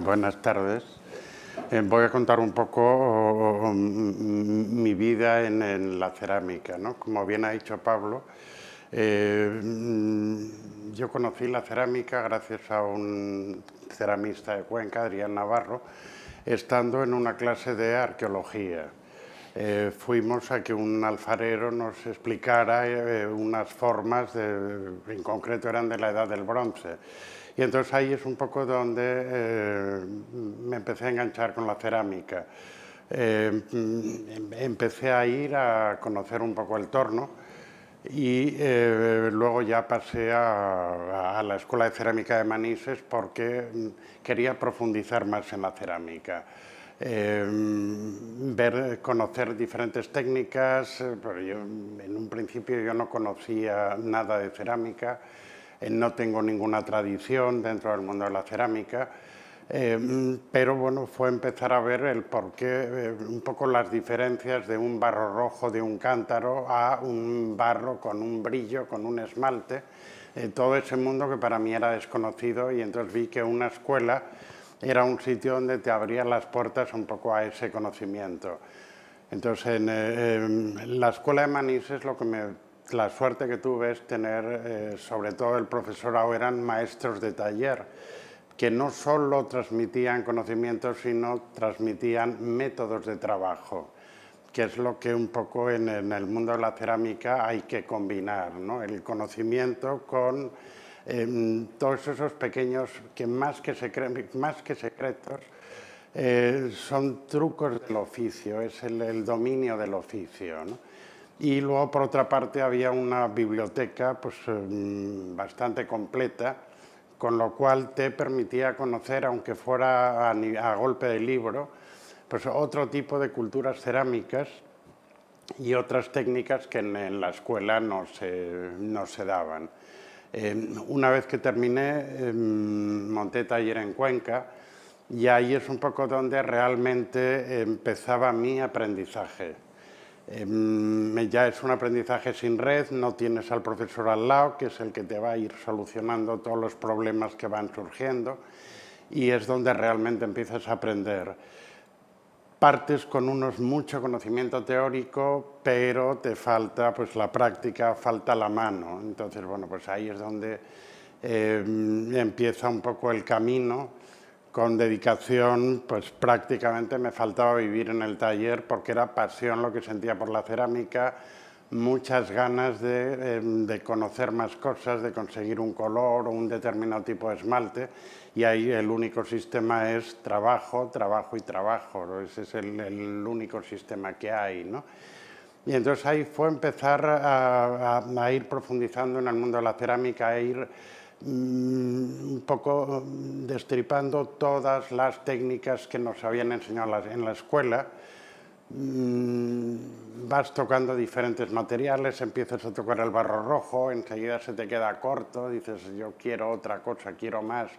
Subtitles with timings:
[0.00, 0.82] buenas tardes.
[1.70, 6.78] Eh, voy a contar un poco mi vida en, la cerámica.
[6.78, 6.94] ¿no?
[6.94, 8.24] Como bien ha dicho Pablo,
[8.90, 9.60] eh,
[10.92, 15.82] yo conocí la cerámica gracias a un ceramista de Cuenca, Adrián Navarro,
[16.46, 18.86] estando en una clase de arqueología.
[19.54, 22.84] Eh, fuimos a que un alfarero nos explicara
[23.28, 26.96] unas formas, en concreto eran de la edad del bronce
[27.56, 30.00] y entonces ahí es un poco donde eh,
[30.32, 32.46] me empecé a enganchar con la cerámica.
[33.10, 33.62] Eh,
[34.52, 37.30] empecé a ir a conocer un poco el torno
[38.08, 45.26] y eh, luego ya pasé a, la Escuela de Cerámica de Manises porque quería profundizar
[45.26, 46.44] más en la cerámica.
[47.00, 55.14] ver, conocer diferentes técnicas, pero yo, en un principio yo no conocía nada de cerámica,
[55.14, 55.39] eh,
[55.88, 59.08] no tengo ninguna tradición dentro del mundo de la cerámica,
[59.68, 64.76] eh, pero bueno, fue empezar a ver el porqué, eh, un poco las diferencias de
[64.76, 69.82] un barro rojo de un cántaro a un barro con un brillo, con un esmalte,
[70.54, 74.22] todo ese mundo que para mí era desconocido y entonces vi que una escuela
[74.82, 78.58] era un sitio donde te abría las puertas un poco a ese conocimiento.
[79.30, 82.42] Entonces, en, la escuela de Manises lo que me
[82.92, 87.84] la suerte que tuve es tener, eh, sobre todo el profesorado, eran maestros de taller,
[88.56, 93.92] que no solo transmitían conocimientos, sino transmitían métodos de trabajo,
[94.52, 98.54] que es lo que un poco en, el mundo de la cerámica hay que combinar,
[98.54, 98.82] ¿no?
[98.82, 100.50] el conocimiento con
[101.06, 105.40] em, todos esos pequeños, que más que, secretos,
[106.14, 110.64] eh, son trucos del oficio, es el, el dominio del oficio.
[110.64, 110.89] ¿no?
[111.40, 116.54] Y luego, por otra parte, había una biblioteca pues, em, bastante completa,
[117.16, 121.70] con lo cual te permitía conocer, aunque fuera a, golpe de libro,
[122.28, 124.48] pues otro tipo de culturas cerámicas
[125.58, 129.70] y otras técnicas que en, la escuela no se, no se daban.
[130.34, 134.46] Em, una vez que terminé, em, monté taller en Cuenca
[135.08, 139.69] y ahí es un poco donde realmente empezaba mi aprendizaje
[140.32, 144.78] Em, ya es un aprendizaje sin red, no tienes al profesor al lado, que es
[144.78, 148.38] el que te va a ir solucionando todos los problemas que van surgiendo,
[149.10, 151.34] y es donde realmente empiezas a aprender.
[152.60, 159.00] Partes con unos mucho conocimiento teórico, pero te falta pues, la práctica, falta la mano.
[159.00, 160.60] Entonces, bueno, pues ahí es donde
[161.22, 163.99] em, empieza un poco el camino
[164.52, 169.80] con dedicación, pues prácticamente me faltaba vivir en el taller porque era pasión lo que
[169.80, 171.14] sentía por la cerámica,
[171.70, 177.02] muchas ganas de, em, de, conocer más cosas, de conseguir un color o un determinado
[177.02, 177.88] tipo de esmalte
[178.34, 184.14] y ahí el único sistema es trabajo, trabajo y trabajo, ese es el, único sistema
[184.14, 184.64] que hay.
[184.64, 184.82] ¿no?
[185.64, 189.74] Y entonces ahí fue empezar a, a, a ir profundizando en el mundo de la
[189.74, 190.68] cerámica, a ir
[191.26, 197.86] un poco destripando todas las técnicas que nos habían enseñado en la escuela.
[198.70, 199.76] Mm,
[200.28, 205.50] vas tocando diferentes materiales, empiezas a tocar el barro rojo, enseguida se te queda corto,
[205.50, 207.70] dices yo quiero otra cosa, quiero más.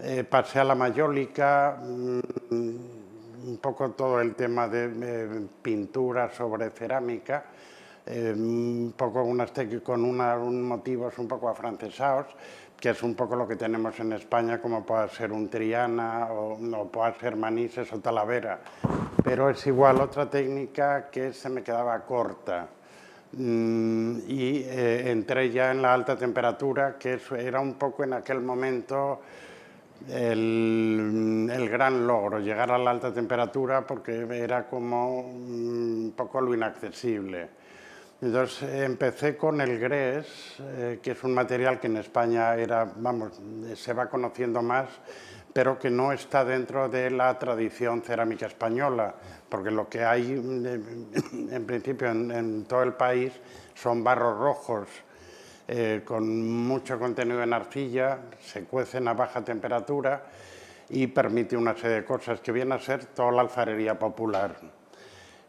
[0.00, 2.20] Eh, pasé a la mayólica, mm,
[3.46, 7.44] un poco todo el tema de pintura sobre cerámica,
[8.06, 9.50] eh, un poco unas
[9.82, 12.26] con una, un motivos un poco afrancesados
[12.78, 16.58] que es un poco lo que tenemos en España, como puede ser un Triana o,
[16.58, 18.58] no puede ser Manises o Talavera.
[19.22, 22.68] Pero es igual otra técnica que se me quedaba corta.
[23.32, 28.40] Mm, y eh, entré ya en la alta temperatura, que era un poco en aquel
[28.40, 29.20] momento
[30.08, 36.54] el, el, gran logro, llegar a la alta temperatura, porque era como un poco lo
[36.54, 37.48] inaccesible.
[38.24, 40.26] Entonces empecé con el grés,
[40.58, 43.38] eh, que es un material que en España era, vamos,
[43.74, 44.88] se va conociendo más,
[45.52, 49.14] pero que no está dentro de la tradición cerámica española,
[49.46, 53.30] porque lo que hay en principio en, todo el país
[53.74, 54.88] son barros rojos
[55.68, 60.24] eh, con mucho contenido en arcilla, se cuecen a baja temperatura
[60.88, 64.56] y permite una serie de cosas que viene a ser toda la alfarería popular.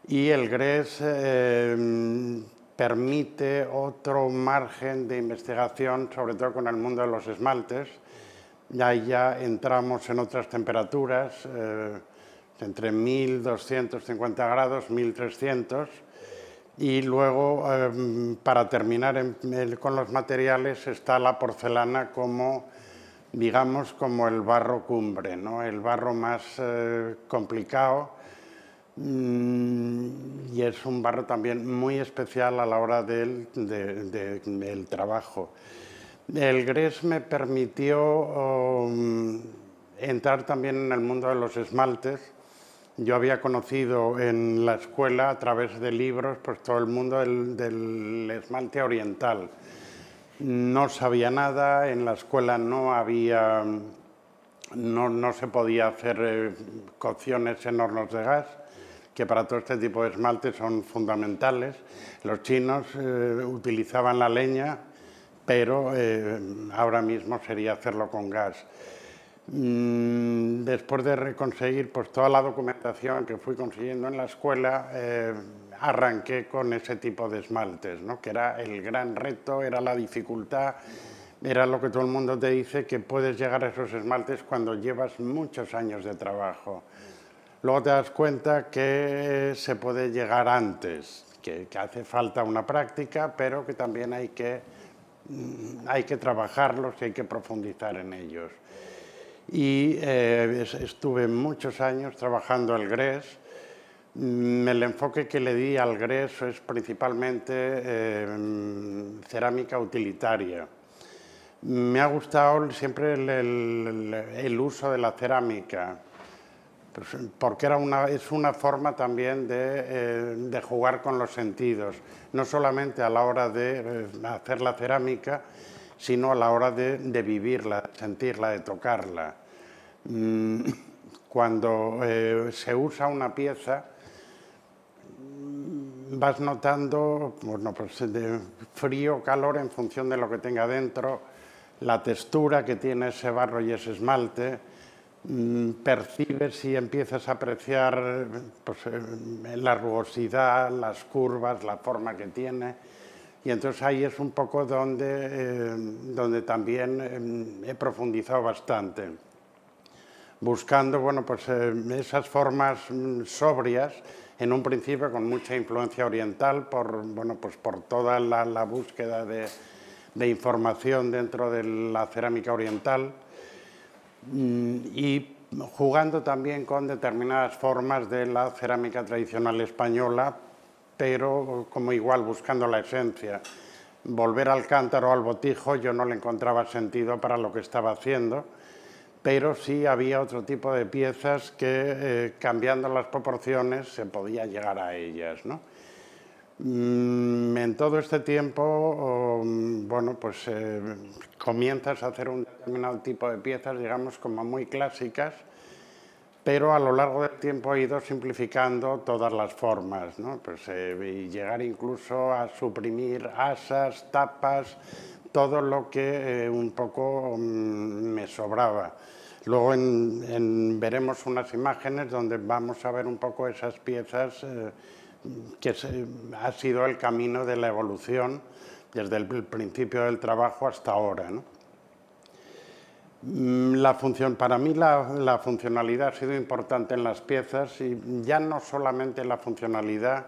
[0.08, 2.44] Y el grés eh,
[2.76, 7.88] permite otro margen de investigación, sobre todo con el mundo de los esmaltes.
[8.68, 11.98] Ya ya entramos en otras temperaturas, eh,
[12.60, 15.88] entre 1250 grados, 1300,
[16.78, 19.24] y luego, eh, para terminar
[19.80, 22.66] con los materiales, está la porcelana como
[23.36, 25.62] digamos, como el barro cumbre, ¿no?
[25.62, 28.15] el barro más eh, complicado
[28.96, 35.52] y es un barro también muy especial a la hora del, del trabajo.
[36.34, 39.40] El GRES me permitió um,
[39.98, 42.20] entrar también en el mundo de los esmaltes.
[42.96, 48.30] Yo había conocido en la escuela a través de libros pues, todo el mundo del
[48.30, 49.50] esmalte oriental
[50.38, 53.64] no sabía nada, en la escuela no había,
[54.74, 56.54] no, se podía hacer eh,
[56.98, 58.46] cocciones en hornos de gas,
[59.16, 61.74] que para todo este tipo de esmaltes son fundamentales.
[62.22, 64.76] Los chinos eh, utilizaban la leña,
[65.46, 66.38] pero eh,
[66.74, 68.62] ahora mismo sería hacerlo con gas.
[69.46, 74.90] Mm, después de conseguir pues, toda la documentación que fui consiguiendo en la escuela,
[75.80, 78.20] arranqué con ese tipo de esmaltes, ¿no?
[78.20, 80.74] que era el gran reto, era la dificultad,
[81.42, 84.74] era lo que todo el mundo te dice, que puedes llegar a esos esmaltes cuando
[84.74, 86.82] llevas muchos años de trabajo.
[87.66, 93.66] Luego te das cuenta que se puede llegar antes, que, hace falta una práctica, pero
[93.66, 94.60] que también hay que,
[95.28, 98.52] mm, hay que trabajarlos y hay que profundizar en ellos.
[99.50, 103.38] Y eh, estuve muchos años trabajando el GRES,
[104.18, 108.26] Mm, el enfoque que le di al GRES es principalmente eh,
[109.28, 110.66] cerámica utilitaria.
[111.62, 115.98] Me ha gustado siempre el, uso de la cerámica,
[117.38, 121.96] porque era una, es una forma también eh, de, jugar con los sentidos,
[122.32, 125.42] no solamente a la hora de eh, hacer la cerámica,
[125.98, 129.34] sino a la hora de, vivirla, de sentirla, de tocarla.
[130.04, 130.60] Mm,
[131.28, 132.00] cuando
[132.50, 133.84] se usa una pieza,
[136.10, 138.38] vas notando bueno, pues de
[138.74, 141.20] frío, calor en función de lo que tenga dentro,
[141.80, 144.58] la textura que tiene ese barro y ese esmalte, mm,
[145.82, 148.26] percibes y empiezas a apreciar
[148.62, 152.74] pues, eh, la rugosidad, las curvas, la forma que tiene.
[153.44, 157.00] Y entonces ahí es un poco donde, eh, donde también
[157.64, 159.10] eh, he profundizado bastante,
[160.40, 163.94] buscando bueno, pues, esas formas mm, sobrias
[164.38, 169.48] en un principio con mucha influencia oriental por, bueno, pues por toda la, búsqueda de,
[170.28, 173.25] información dentro de la cerámica oriental mm,
[174.32, 175.36] y
[175.72, 180.36] jugando también con determinadas formas de la cerámica tradicional española,
[180.96, 183.40] pero como igual buscando la esencia.
[184.04, 188.44] Volver al cántaro, al botijo, yo no le encontraba sentido para lo que estaba haciendo
[189.26, 194.78] pero sí había otro tipo de piezas que eh, cambiando las proporciones se podía llegar
[194.78, 195.44] a ellas.
[195.44, 195.58] ¿no?
[196.58, 200.80] Mm, en todo este tiempo, mm, bueno, pues eh,
[201.36, 205.34] comienzas a hacer un determinado tipo de piezas, digamos, como muy clásicas,
[206.42, 210.38] pero a lo largo del tiempo he ido simplificando todas las formas, ¿no?
[210.38, 214.78] pues, eh, y llegar incluso a suprimir asas, tapas,
[215.32, 218.94] todo lo que un poco mm, me sobraba.
[219.44, 219.74] Luego
[220.80, 224.72] veremos unas imágenes donde vamos a ver un poco esas piezas eh,
[225.60, 225.74] que
[226.40, 228.40] ha sido el camino de la evolución
[228.92, 231.30] desde el principio del trabajo hasta ahora.
[233.22, 238.38] Mm, la función, para mí la, funcionalidad ha sido importante en las piezas y ya
[238.38, 240.26] no solamente la funcionalidad,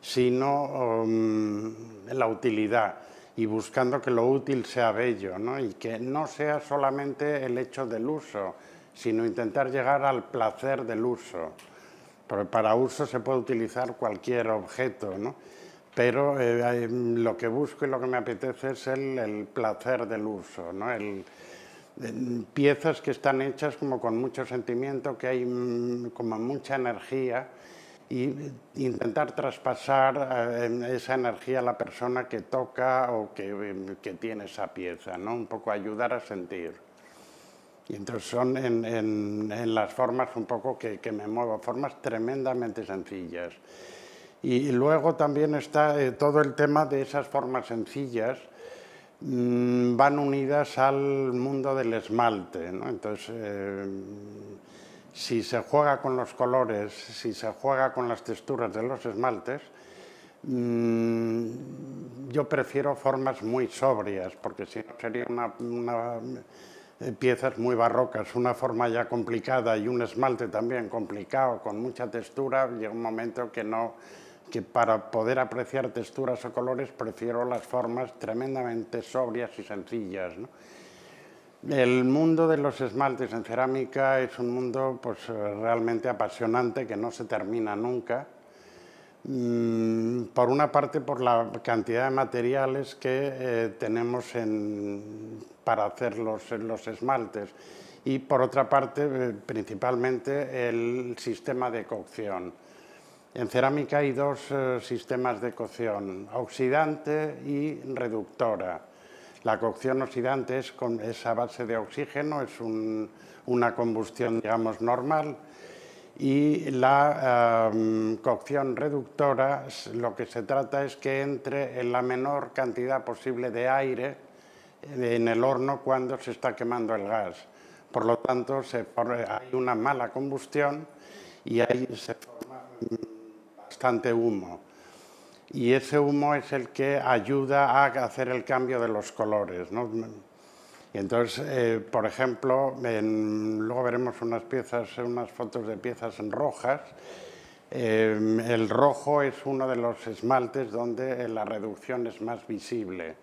[0.00, 1.74] sino um,
[2.10, 2.94] la utilidad
[3.36, 8.08] y buscando que lo útil sea bello y que no sea solamente el hecho del
[8.08, 8.54] uso,
[8.94, 11.52] sino intentar llegar al placer del uso.
[12.30, 15.34] Porque para uso se puede utilizar cualquier objeto, ¿no?
[15.96, 20.72] pero eh, lo que busco y lo que me apetece es el, placer del uso,
[20.72, 20.92] ¿no?
[20.92, 21.24] el,
[22.54, 27.48] piezas que están hechas como con mucho sentimiento, que hay mm, como mucha energía
[28.08, 28.32] y
[28.76, 34.72] intentar traspasar eh, esa energía a la persona que toca o que, que, tiene esa
[34.72, 35.34] pieza, ¿no?
[35.34, 36.89] un poco ayudar a sentir.
[37.90, 42.86] Y entonces son en, en, las formas un poco que, que, me muevo, formas tremendamente
[42.86, 43.52] sencillas.
[44.44, 48.38] Y, luego también está eh, todo el tema de esas formas sencillas,
[49.22, 52.68] mmm, van unidas al mundo del esmalte.
[52.68, 53.84] Entonces, eh,
[55.12, 59.62] si se juega con los colores, si se juega con las texturas de los esmaltes,
[60.44, 61.48] mm,
[62.28, 65.52] yo prefiero formas muy sobrias, porque si no sería una,
[67.18, 72.68] piezas muy barrocas, una forma ya complicada y un esmalte también complicado, con mucha textura,
[72.68, 73.94] llega un momento que no
[74.50, 80.34] que para poder apreciar texturas o colores prefiero las formas tremendamente sobrias y sencillas.
[81.68, 87.10] El mundo de los esmaltes en cerámica es un mundo pues, realmente apasionante que no
[87.12, 88.26] se termina nunca.
[89.24, 94.34] Mm, por una parte, por la cantidad de materiales que eh, tenemos
[95.70, 97.48] para hacer los, los, esmaltes
[98.04, 102.52] y por otra parte, eh, principalmente, el sistema de cocción.
[103.32, 108.80] En cerámica hay dos eh, sistemas de cocción, oxidante y reductora.
[109.44, 115.36] La cocción oxidante es, con, esa base de oxígeno, es una combustión, digamos, normal,
[116.18, 122.50] y la em, cocción reductora lo que se trata es que entre en la menor
[122.52, 124.29] cantidad posible de aire
[124.82, 127.36] en el horno cuando se está quemando el gas.
[127.90, 130.86] Por lo tanto, se, hay una mala combustión
[131.44, 132.62] y ahí se forma
[133.56, 134.60] bastante humo.
[135.52, 139.72] Y ese humo es el que ayuda a hacer el cambio de los colores.
[139.72, 139.90] ¿no?
[140.92, 146.80] Y entonces, eh, por ejemplo, luego veremos unas piezas, unas fotos de piezas en rojas.
[147.72, 148.16] Eh,
[148.48, 153.16] el rojo es uno de los esmaltes donde la reducción es más visible.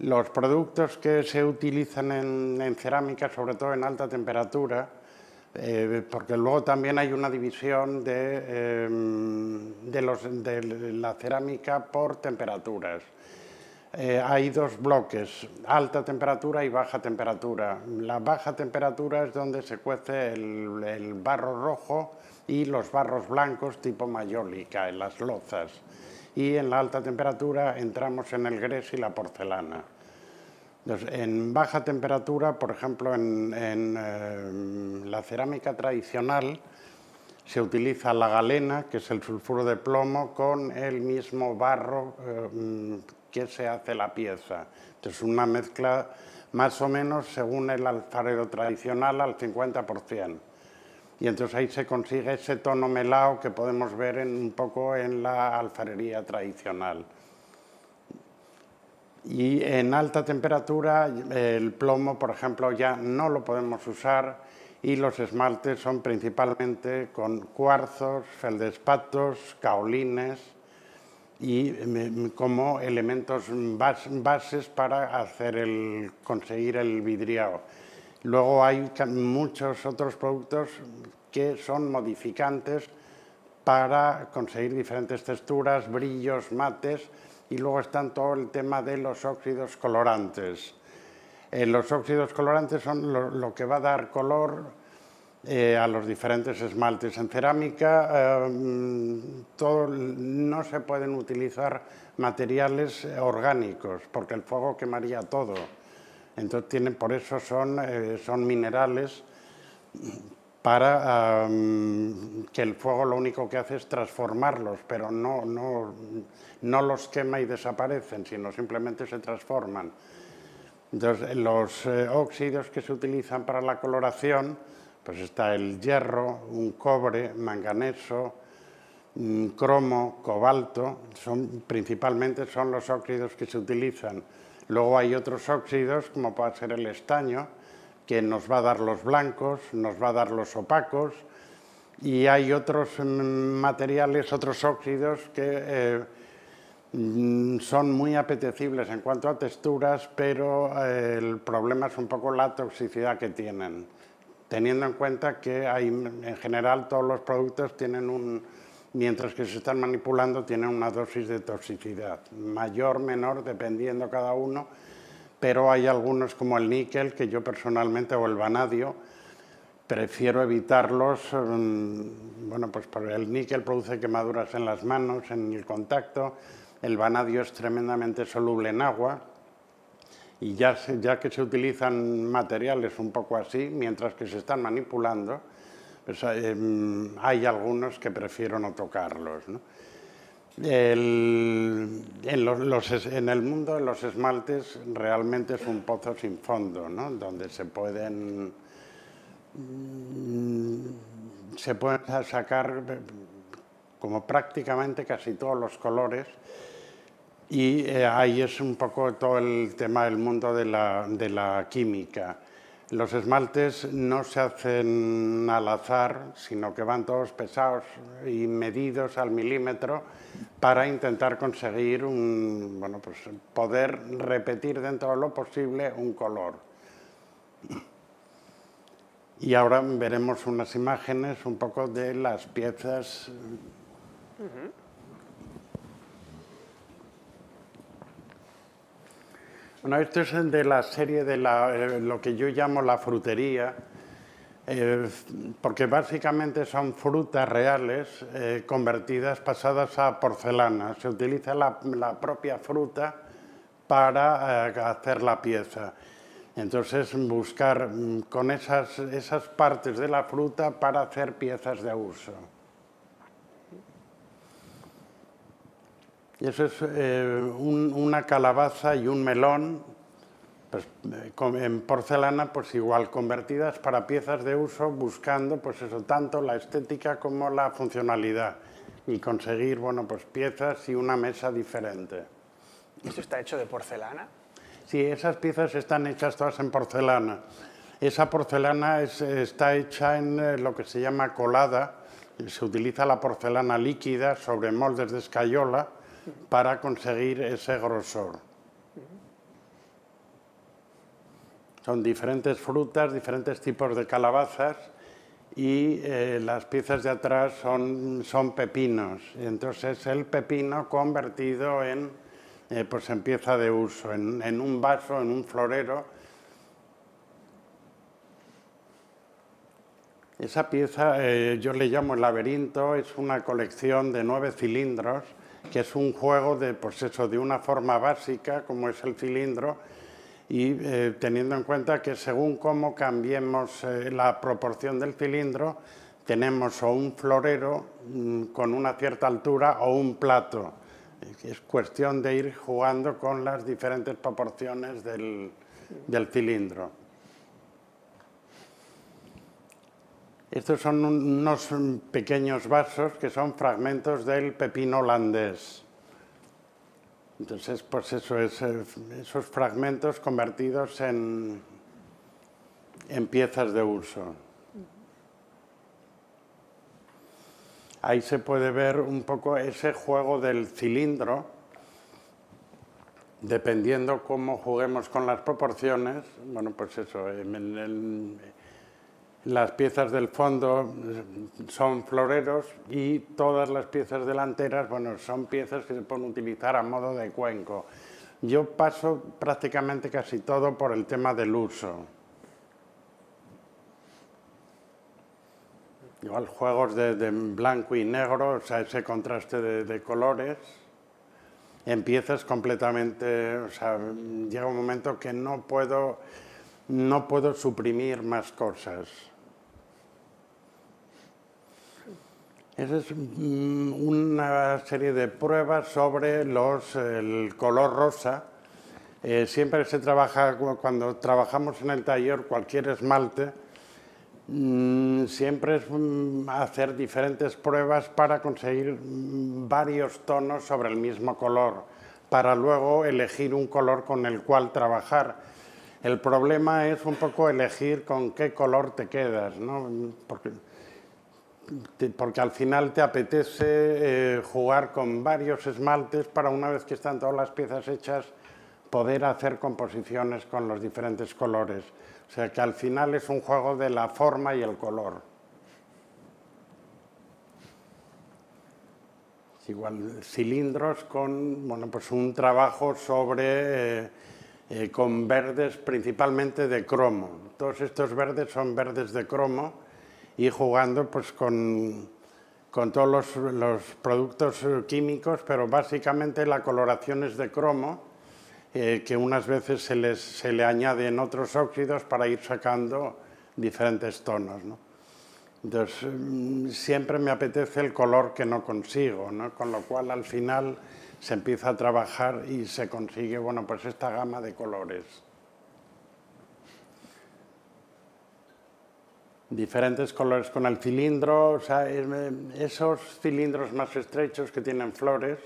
[0.00, 4.88] Los productos que se utilizan en, cerámica, sobre todo en alta temperatura,
[5.54, 8.88] eh, porque luego también hay una división de,
[9.82, 13.02] de la cerámica por temperaturas.
[13.98, 17.78] Eh, hay dos bloques, alta temperatura y baja temperatura.
[18.00, 24.06] La baja temperatura es donde se cuece el, barro rojo y los barros blancos tipo
[24.06, 25.72] mayólica, en las lozas.
[26.36, 29.82] Y en la alta temperatura entramos en el gres y la porcelana.
[30.86, 33.52] en baja temperatura, por ejemplo, en,
[33.98, 36.60] eh, la cerámica tradicional,
[37.44, 43.00] se utiliza la galena, que es el sulfuro de plomo, con el mismo barro eh,
[43.32, 44.66] que se hace la pieza.
[44.96, 46.08] Entonces, una mezcla
[46.52, 50.38] más o menos según el alfarero tradicional al 50%.
[51.18, 55.58] Y entonces ahí se consigue ese tono melao que podemos ver un poco en la
[55.58, 57.04] alfarería tradicional.
[59.24, 64.44] Y en alta temperatura el plomo, por ejemplo, ya no lo podemos usar
[64.82, 70.38] y los esmaltes son principalmente con cuarzos, feldespatos, caolines,
[71.40, 77.60] y como elementos bases para hacer el, conseguir el vidriado.
[78.26, 80.70] Luego hay muchos otros productos
[81.30, 82.90] que son modificantes
[83.62, 87.08] para conseguir diferentes texturas, brillos, mates
[87.48, 90.74] y luego están todo el tema de los óxidos colorantes.
[91.52, 94.72] Eh, los óxidos colorantes son lo que va a dar color
[95.46, 97.16] eh, a los diferentes esmaltes.
[97.18, 101.80] En cerámica eh, no se pueden utilizar
[102.16, 105.54] materiales orgánicos porque el fuego quemaría todo.
[106.36, 109.22] Entonces tienen, por eso son, eh, son minerales
[110.62, 111.48] para
[112.52, 115.94] que el fuego lo único que hace es transformarlos, pero no, no,
[116.62, 119.92] no los quema y desaparecen, sino simplemente se transforman.
[120.92, 124.58] Entonces, los óxidos que se utilizan para la coloración
[125.06, 128.34] pues está el hierro, un cobre, manganeso,
[129.56, 134.20] cromo, cobalto, son, principalmente son los óxidos que se utilizan.
[134.68, 137.46] Luego hay otros óxidos, como puede ser el estaño,
[138.06, 141.12] que nos va a dar los blancos, nos va a dar los opacos,
[142.02, 146.04] y hay otros mm, materiales, otros óxidos que eh,
[146.92, 152.30] mm, son muy apetecibles en cuanto a texturas, pero eh, el problema es un poco
[152.32, 153.86] la toxicidad que tienen
[154.48, 158.42] teniendo en cuenta que en general todos los productos tienen un,
[158.96, 164.68] mientras que se están manipulando, tienen una dosis de toxicidad, mayor, menor, dependiendo cada uno,
[165.38, 168.96] pero hay algunos como el níquel, que yo personalmente, o el vanadio,
[169.86, 176.36] prefiero evitarlos, mm, bueno, pues el níquel produce quemaduras en las manos, en el contacto,
[176.80, 179.20] el vanadio es tremendamente soluble en agua,
[180.40, 185.42] y ya, ya que se utilizan materiales un poco así, mientras que se están manipulando,
[186.06, 189.44] pues, hay algunos que prefiero no tocarlos.
[190.62, 197.10] en, el mundo de los esmaltes realmente es un pozo sin fondo, ¿no?
[197.10, 198.52] donde se pueden,
[199.54, 200.76] mm,
[201.56, 203.00] se pueden sacar
[203.98, 206.28] como prácticamente casi todos los colores
[207.48, 211.66] y eh, ahí es un poco todo el tema del mundo de la, de la,
[211.68, 212.38] química.
[212.90, 217.82] Los esmaltes no se hacen al azar, sino que van todos pesados
[218.24, 220.04] y medidos al milímetro
[220.60, 223.18] para intentar conseguir un, bueno, pues
[223.52, 226.54] poder repetir dentro de lo posible un color.
[229.40, 233.32] Y ahora veremos unas imágenes un poco de las piezas.
[239.86, 243.72] Bueno, esto es de la serie de eh, lo que yo llamo la frutería,
[244.66, 245.08] eh,
[245.60, 250.96] porque básicamente son frutas reales eh, convertidas, pasadas a porcelana.
[250.98, 251.78] Se utiliza la,
[252.20, 253.14] propia fruta
[253.86, 255.94] para hacer la pieza.
[256.56, 262.32] Entonces, buscar mm, con esas, esas partes de la fruta para hacer piezas de uso.
[266.38, 269.82] Y eso es eh, una calabaza y un melón,
[270.70, 271.32] pues, eh,
[271.64, 277.18] en porcelana, pues igual convertidas para piezas de uso, buscando pues eso, tanto la estética
[277.18, 278.56] como la funcionalidad
[279.06, 282.24] y conseguir bueno, pues piezas y una mesa diferente.
[283.02, 284.28] ¿Esto está hecho de porcelana?
[284.84, 287.40] Sí, esas piezas están hechas todas en porcelana.
[287.98, 291.94] Esa porcelana está hecha en eh, lo que se llama colada.
[292.46, 295.88] Se utiliza la porcelana líquida sobre moldes de escayola
[296.48, 298.38] para conseguir ese grosor.
[301.84, 304.76] Son diferentes frutas, diferentes tipos de calabazas
[305.54, 309.22] y eh, las piezas de atrás son, son pepinos.
[309.38, 312.10] Entonces el pepino convertido en,
[312.70, 316.04] eh, pues en pieza de uso, en, un vaso, en un florero.
[320.40, 325.22] Esa pieza eh, yo le llamo el laberinto, es una colección de nueve cilindros
[325.70, 329.76] que es un juego de, pues de una forma básica, como es el cilindro,
[330.48, 335.78] y eh, teniendo en cuenta que según cómo cambiemos eh, la proporción del cilindro,
[336.24, 340.74] tenemos o un florero mm, con una cierta altura o un plato.
[341.42, 345.50] Es cuestión de ir jugando con las diferentes proporciones del
[346.30, 347.05] cilindro.
[350.56, 351.68] Estos son unos
[352.10, 355.84] pequeños vasos que son fragmentos del pepino holandés.
[357.38, 358.82] Entonces, pues eso es, eh,
[359.20, 361.60] esos fragmentos convertidos en,
[363.10, 364.34] en piezas de uso.
[368.00, 371.44] Ahí se puede ver un poco ese juego del cilindro,
[373.42, 376.24] dependiendo cómo juguemos con las proporciones.
[376.46, 378.38] Bueno, pues eso, en el,
[379.46, 380.92] las piezas del fondo
[381.68, 386.82] son floreros y todas las piezas delanteras, bueno, son piezas que se pueden utilizar a
[386.82, 387.86] modo de cuenco.
[388.42, 392.06] Yo paso prácticamente casi todo por el tema del uso.
[396.22, 400.58] Igual juegos de, blanco y negro, o sea, ese contraste de, de colores.
[401.84, 403.68] En piezas completamente, o
[404.48, 406.18] llega un momento que no puedo,
[406.88, 409.35] no puedo suprimir más cosas.
[412.76, 418.44] Esa es mm, una serie de pruebas sobre los, el color rosa.
[419.22, 423.50] Eh, siempre se trabaja, cuando trabajamos en el taller, cualquier esmalte,
[424.48, 431.84] mm, siempre es mm, hacer diferentes pruebas para conseguir varios tonos sobre el mismo color,
[432.28, 435.36] para luego elegir un color con el cual trabajar.
[436.02, 439.88] El problema es un poco elegir con qué color te quedas, ¿no?
[440.26, 440.50] Porque
[442.16, 447.18] porque al final te apetece eh, jugar con varios esmaltes para una vez que están
[447.18, 448.26] todas las piezas hechas
[448.90, 451.84] poder hacer composiciones con los diferentes colores.
[452.28, 455.22] O sea que al final es un juego de la forma y el color.
[459.68, 464.10] Igual cilindros con bueno, pues un trabajo sobre eh,
[464.70, 467.50] eh, con verdes principalmente de cromo.
[467.56, 469.85] Todos estos verdes son verdes de cromo
[470.36, 472.08] y jugando pues, con,
[472.70, 478.04] con todos los, productos químicos, pero básicamente la coloración es de cromo,
[478.74, 483.18] eh, que unas veces se, les, se le añaden otros óxidos para ir sacando
[483.56, 484.62] diferentes tonos.
[484.62, 484.78] ¿no?
[485.64, 489.54] Entonces, mm, siempre me apetece el color que no consigo, ¿no?
[489.54, 490.76] con lo cual al final
[491.18, 495.04] se empieza a trabajar y se consigue bueno, pues esta gama de colores.
[499.56, 505.38] Diferentes colores con el cilindro, o sea, esos cilindros más estrechos que tienen flores,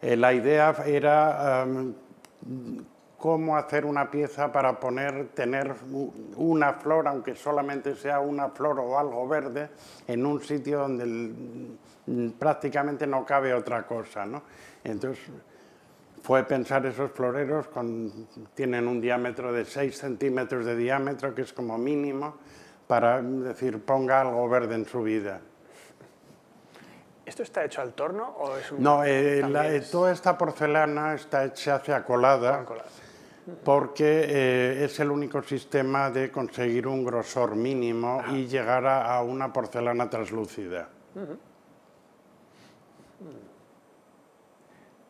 [0.00, 1.66] eh, la idea era
[3.18, 5.74] cómo hacer una pieza para poner, tener
[6.36, 9.70] una flor, aunque solamente sea una flor o algo verde,
[10.06, 11.72] en un sitio donde
[12.38, 14.26] prácticamente no cabe otra cosa.
[14.26, 14.42] ¿no?
[14.84, 15.24] Entonces,
[16.22, 17.66] fue pensar esos floreros,
[18.54, 22.36] tienen un diámetro de 6 centímetros de diámetro, que es como mínimo,
[22.86, 25.40] para decir, ponga algo verde en su vida.
[27.24, 28.82] ¿Esto está hecho al torno o es un...?
[28.82, 32.66] No, eh, toda esta porcelana está hecha hacia colada,
[33.64, 39.52] porque eh, es el único sistema de conseguir un grosor mínimo y llegar a, una
[39.52, 40.88] porcelana translúcida.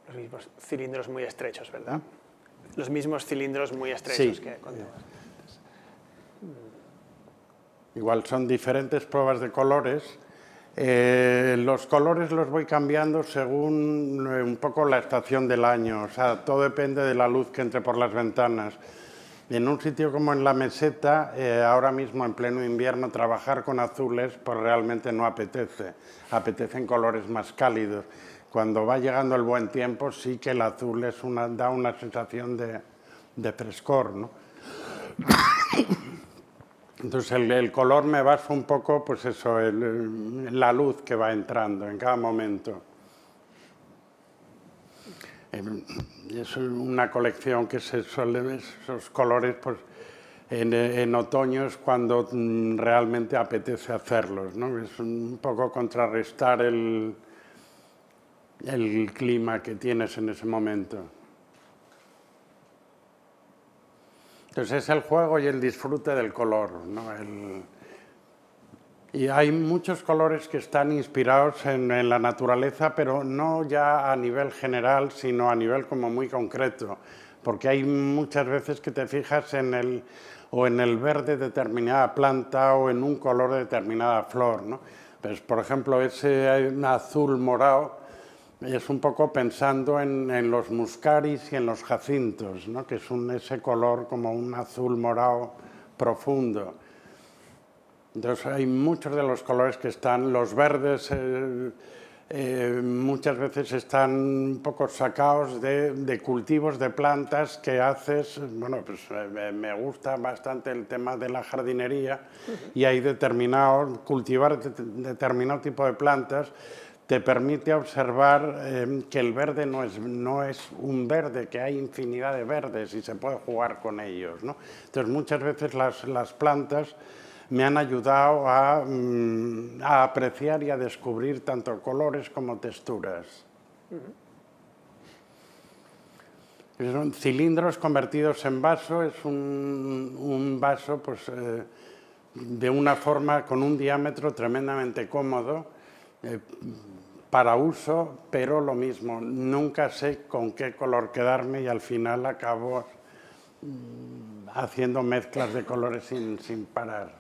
[0.07, 2.01] Los mismos cilindros muy estrechos, ¿verdad?
[2.77, 4.59] Los mismos cilindros muy estrechos que
[7.95, 10.03] Igual son diferentes pruebas de colores.
[10.77, 16.09] Eh, los colores los voy cambiando según eh, un poco la estación del año, o
[16.09, 18.75] sea, todo depende de la luz que entre por las ventanas.
[19.51, 23.79] En un sitio como en la meseta, eh, ahora mismo en pleno invierno, trabajar con
[23.79, 25.95] azules pues realmente no apetece,
[26.33, 28.05] apetecen colores más cálidos.
[28.51, 32.57] Cuando va llegando el buen tiempo sí que el azul es una, da una sensación
[32.57, 32.81] de,
[33.37, 34.13] de frescor.
[34.15, 34.31] ¿no?
[37.03, 41.99] Entonces el, color me basa un poco, pues eso, la luz que va entrando en
[41.99, 42.83] cada momento.
[45.53, 49.79] Es una colección que se suele, esos colores, pues
[50.51, 54.79] en, en otoño es cuando mm, realmente apetece hacerlos, ¿no?
[54.79, 57.15] Es un poco contrarrestar el,
[58.67, 61.05] el clima que tienes en ese momento.
[64.55, 66.71] Entonces es el juego y el disfrute del color.
[69.13, 74.53] Y hay muchos colores que están inspirados en, la naturaleza, pero no ya a nivel
[74.53, 76.99] general, sino a nivel como muy concreto.
[77.43, 80.05] Porque hay muchas veces que te fijas en el,
[80.53, 84.63] o en el verde de determinada planta o en un color de determinada flor.
[84.63, 84.79] ¿no?
[85.21, 88.04] Pues, por ejemplo, ese azul morado
[88.67, 92.87] es un poco pensando en, los muscaris y en los jacintos, ¿no?
[92.87, 95.55] que es un, ese color como un azul morado
[95.97, 96.75] profundo.
[98.15, 101.73] Entonces hay muchos de los colores que están, los verdes eh,
[102.31, 109.01] eh, muchas veces están un poco sacados de, cultivos de plantas que haces, bueno, pues
[109.11, 112.23] eh, me gusta bastante el tema de la jardinería
[112.75, 116.51] y hay determinado, cultivar determinado tipo de plantas
[117.07, 121.79] te permite observar eh, que el verde no es, no es un verde, que hay
[121.79, 124.43] infinidad de verdes y se puede jugar con ellos.
[124.43, 124.57] ¿no?
[124.87, 126.97] Entonces muchas veces las, las plantas
[127.51, 133.27] me han ayudado a, mm, a, apreciar y a descubrir tanto colores como texturas.
[136.79, 141.63] Son cilindros convertidos en vaso, es un, un vaso pues, eh,
[142.35, 145.67] de una forma con un diámetro tremendamente cómodo.
[146.25, 146.41] Eh,
[147.35, 152.87] para uso, pero lo mismo, nunca sé con qué color quedarme y al final acabo
[153.61, 157.11] mm, haciendo mezclas de colores sin, sin parar.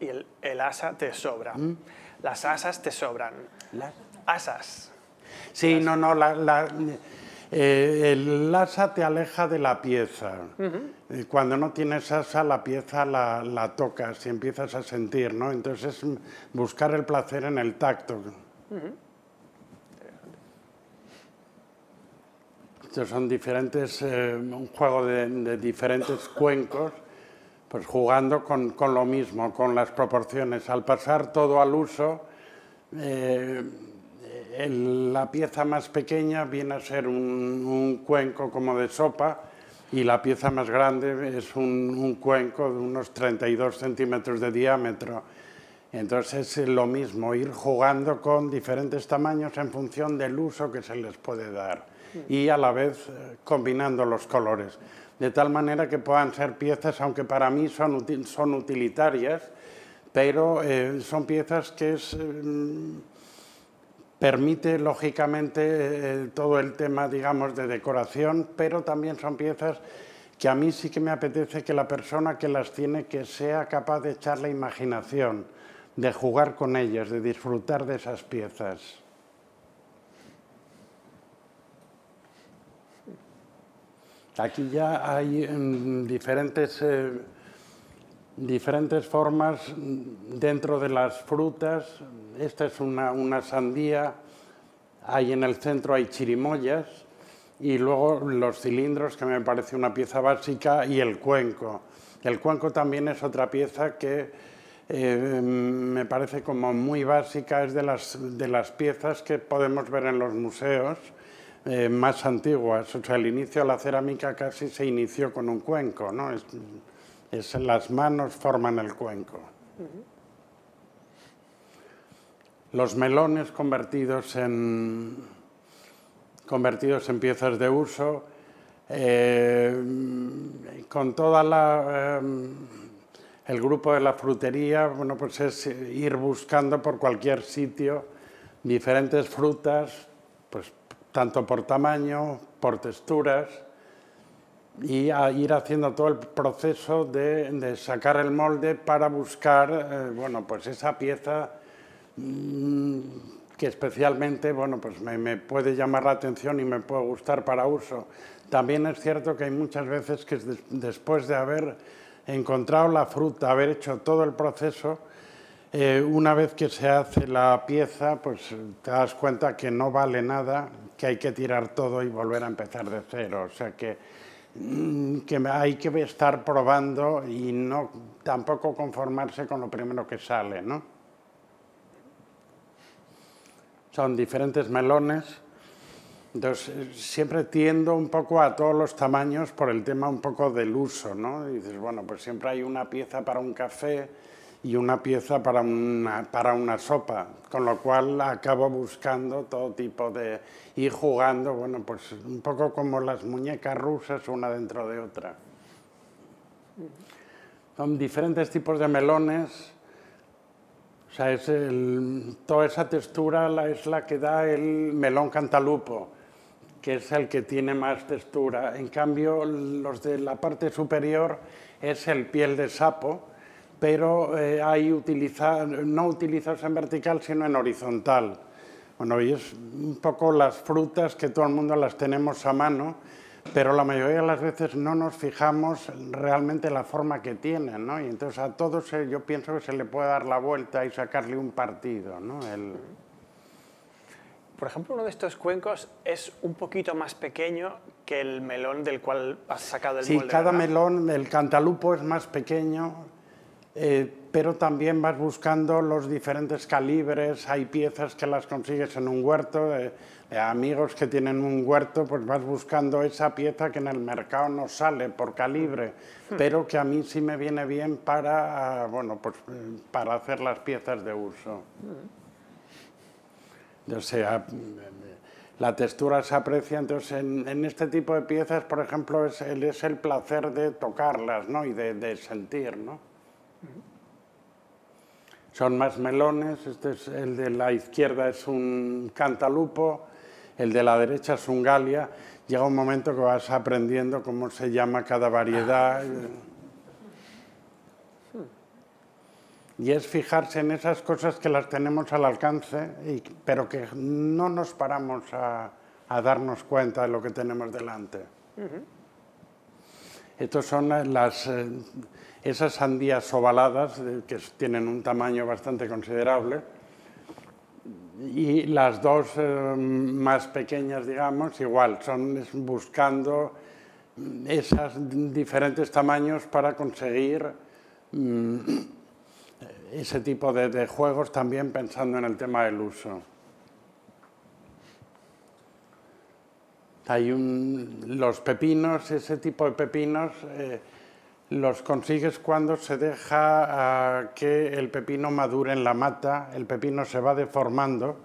[0.00, 1.54] Y el, el, asa te sobra.
[1.54, 1.78] ¿Mm?
[2.22, 3.32] Las asas te sobran.
[3.72, 3.94] ¿Las?
[4.26, 4.92] Asas.
[5.54, 6.68] Sí, no, no, la,
[7.50, 10.32] eh, el asa te aleja de la pieza.
[11.26, 15.50] Cuando no tienes asa, la pieza la, la, tocas y empiezas a sentir, ¿no?
[15.52, 16.18] Entonces es
[16.52, 18.22] buscar el placer en el tacto.
[22.84, 26.92] Estos son diferentes, eh, un juego de, diferentes cuencos,
[27.68, 30.70] pues jugando con, con, lo mismo, con las proporciones.
[30.70, 32.22] Al pasar todo al uso,
[32.96, 33.62] eh,
[34.58, 39.40] la pieza más pequeña viene a ser un, un, cuenco como de sopa
[39.92, 45.22] y la pieza más grande es un, un cuenco de unos 32 centímetros de diámetro
[45.92, 50.94] entonces es lo mismo, ir jugando con diferentes tamaños en función del uso que se
[50.94, 51.86] les puede dar
[52.28, 54.78] y a la vez eh, combinando los colores,
[55.18, 59.42] de tal manera que puedan ser piezas, aunque para mí son, son utilitarias,
[60.12, 62.98] pero eh, son piezas que es, mm,
[64.18, 69.78] permite lógicamente eh, todo el tema, digamos, de decoración, pero también son piezas
[70.38, 73.66] que a mí sí que me apetece que la persona que las tiene que sea
[73.66, 75.44] capaz de echar la imaginación
[76.00, 78.80] de jugar con ellas, de disfrutar de esas piezas.
[84.38, 87.10] Aquí ya hay mm, diferentes, eh,
[88.34, 92.00] diferentes formas dentro de las frutas.
[92.38, 94.14] Esta es una, una sandía,
[95.06, 96.86] hay en el centro hay chirimoyas
[97.58, 101.82] y luego los cilindros, que me parece una pieza básica, y el cuenco.
[102.22, 104.49] El cuenco también es otra pieza que
[104.92, 110.06] eh, me parece como muy básica, es de las, de las piezas que podemos ver
[110.06, 110.98] en los museos,
[111.64, 112.92] eh, más antiguas.
[112.96, 116.32] O sea, el inicio de la cerámica casi se inició con un cuenco, ¿no?
[116.32, 116.44] Es,
[117.30, 119.40] es las manos forman el cuenco.
[122.72, 125.18] Los melones convertidos en,
[126.46, 128.24] convertidos en piezas de uso,
[128.88, 129.72] eh,
[130.88, 132.20] con toda la...
[133.50, 138.04] Eh, el grupo de la frutería, bueno, pues es ir buscando por cualquier sitio
[138.62, 140.08] diferentes frutas,
[140.50, 140.72] pues
[141.12, 143.48] tanto por tamaño, por texturas,
[144.82, 150.46] y a ir haciendo todo el proceso de, sacar el molde para buscar, eh, bueno,
[150.46, 151.50] pues esa pieza
[152.16, 153.00] mm,
[153.56, 158.06] que especialmente, bueno, pues me, puede llamar la atención y me puede gustar para uso.
[158.48, 160.38] También es cierto que hay muchas veces que
[160.70, 161.76] después de haber
[162.34, 164.98] encontrado la fruta, haber hecho todo el proceso,
[165.72, 170.20] eh, una vez que se hace la pieza, pues te das cuenta que no vale
[170.20, 173.46] nada, que hay que tirar todo y volver a empezar de cero.
[173.50, 173.96] O sea que,
[174.56, 177.90] mm, que hay que estar probando y no
[178.22, 180.82] tampoco conformarse con lo primero que sale, ¿no?
[183.92, 185.40] Son diferentes melones.
[186.32, 190.74] Entonces, siempre tiendo un poco a todos los tamaños por el tema un poco del
[190.76, 191.46] uso, ¿no?
[191.46, 194.08] dices, bueno, pues siempre hay una pieza para un café
[194.62, 200.10] y una pieza para una, para una sopa, con lo cual acabo buscando todo tipo
[200.12, 200.40] de...
[200.76, 205.34] y jugando, bueno, pues un poco como las muñecas rusas, una dentro de otra.
[207.76, 209.72] Son diferentes tipos de melones,
[211.10, 211.50] o sea, es
[212.46, 216.19] toda esa textura es la que da el melón cantalupo
[216.80, 218.76] que es el que tiene más textura.
[218.76, 221.38] En cambio, los de la parte superior
[221.80, 223.28] es el piel de sapo,
[223.78, 228.38] pero eh, no utilizados en vertical, sino en horizontal.
[228.98, 232.96] Bueno, y es un poco las frutas que todo el mundo las tenemos a mano,
[233.54, 237.98] pero la mayoría de las veces no nos fijamos realmente la forma que tienen, ¿no?
[237.98, 241.38] Y entonces a todos yo pienso que se le puede dar la vuelta y sacarle
[241.38, 242.40] un partido, ¿no?
[244.60, 249.00] Por ejemplo, uno de estos cuencos es un poquito más pequeño que el melón del
[249.00, 250.26] cual has sacado el sí, molde.
[250.26, 253.06] Sí, cada melón, el cantalupo es más pequeño,
[253.74, 257.48] eh, pero también vas buscando los diferentes calibres.
[257.48, 259.72] Hay piezas que las consigues en un huerto.
[260.30, 264.68] amigos que tienen un huerto, pues vas buscando esa pieza que en el mercado no
[264.68, 265.94] sale por calibre,
[266.28, 266.34] hmm.
[266.36, 269.36] pero que a mí sí me viene bien para, bueno, pues,
[269.90, 271.62] para hacer las piezas de uso.
[271.82, 272.19] Hmm.
[273.96, 274.44] O sea,
[275.58, 279.84] la textura se aprecia, entonces en, este tipo de piezas, por ejemplo, es el, es
[279.84, 281.64] el placer de tocarlas ¿no?
[281.64, 282.76] y de, sentir.
[282.78, 282.98] ¿no?
[285.52, 290.06] Son más melones, este es, el de la izquierda es un cantalupo,
[290.56, 292.08] el de la derecha es un galia.
[292.46, 296.02] Llega un momento que vas aprendiendo cómo se llama cada variedad.
[299.80, 302.90] Y es fijarse en esas cosas que las tenemos al alcance,
[303.46, 305.70] pero que no nos paramos a,
[306.22, 308.18] darnos cuenta de lo que tenemos delante.
[310.38, 311.66] Estos son las, eh,
[312.42, 316.60] esas sandías ovaladas eh, que tienen un tamaño bastante considerable
[318.20, 323.54] y las dos eh, más pequeñas, digamos, igual, son buscando
[324.46, 324.92] esos
[325.32, 327.46] diferentes tamaños para conseguir
[328.12, 328.58] mm,
[329.92, 333.22] ese tipo de, juegos también pensando en el tema del uso.
[337.06, 337.28] Hay
[338.06, 340.80] los pepinos, ese tipo de pepinos, eh,
[341.50, 347.18] los consigues cuando se deja que el pepino madure en la mata, el pepino se
[347.18, 348.16] va deformando,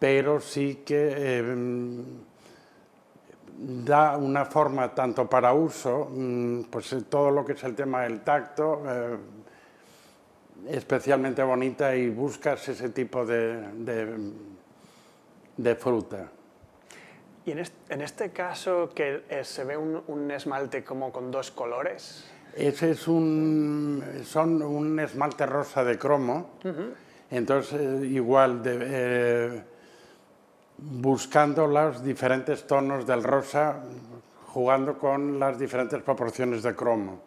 [0.00, 2.02] pero sí que eh,
[3.58, 8.20] da una forma tanto para uso, mm, pues todo lo que es el tema del
[8.20, 9.16] tacto, eh,
[10.68, 13.62] especialmente bonita y buscas ese tipo de,
[15.56, 16.30] de, fruta.
[17.44, 17.60] Y en
[18.00, 22.24] este, caso que eh, se ve un, esmalte como con dos colores.
[22.54, 26.50] Ese es un, son un esmalte rosa de cromo,
[27.30, 29.62] entonces eh, igual de, eh,
[30.78, 33.82] buscando los diferentes tonos del rosa,
[34.46, 37.20] jugando con las diferentes proporciones de cromo.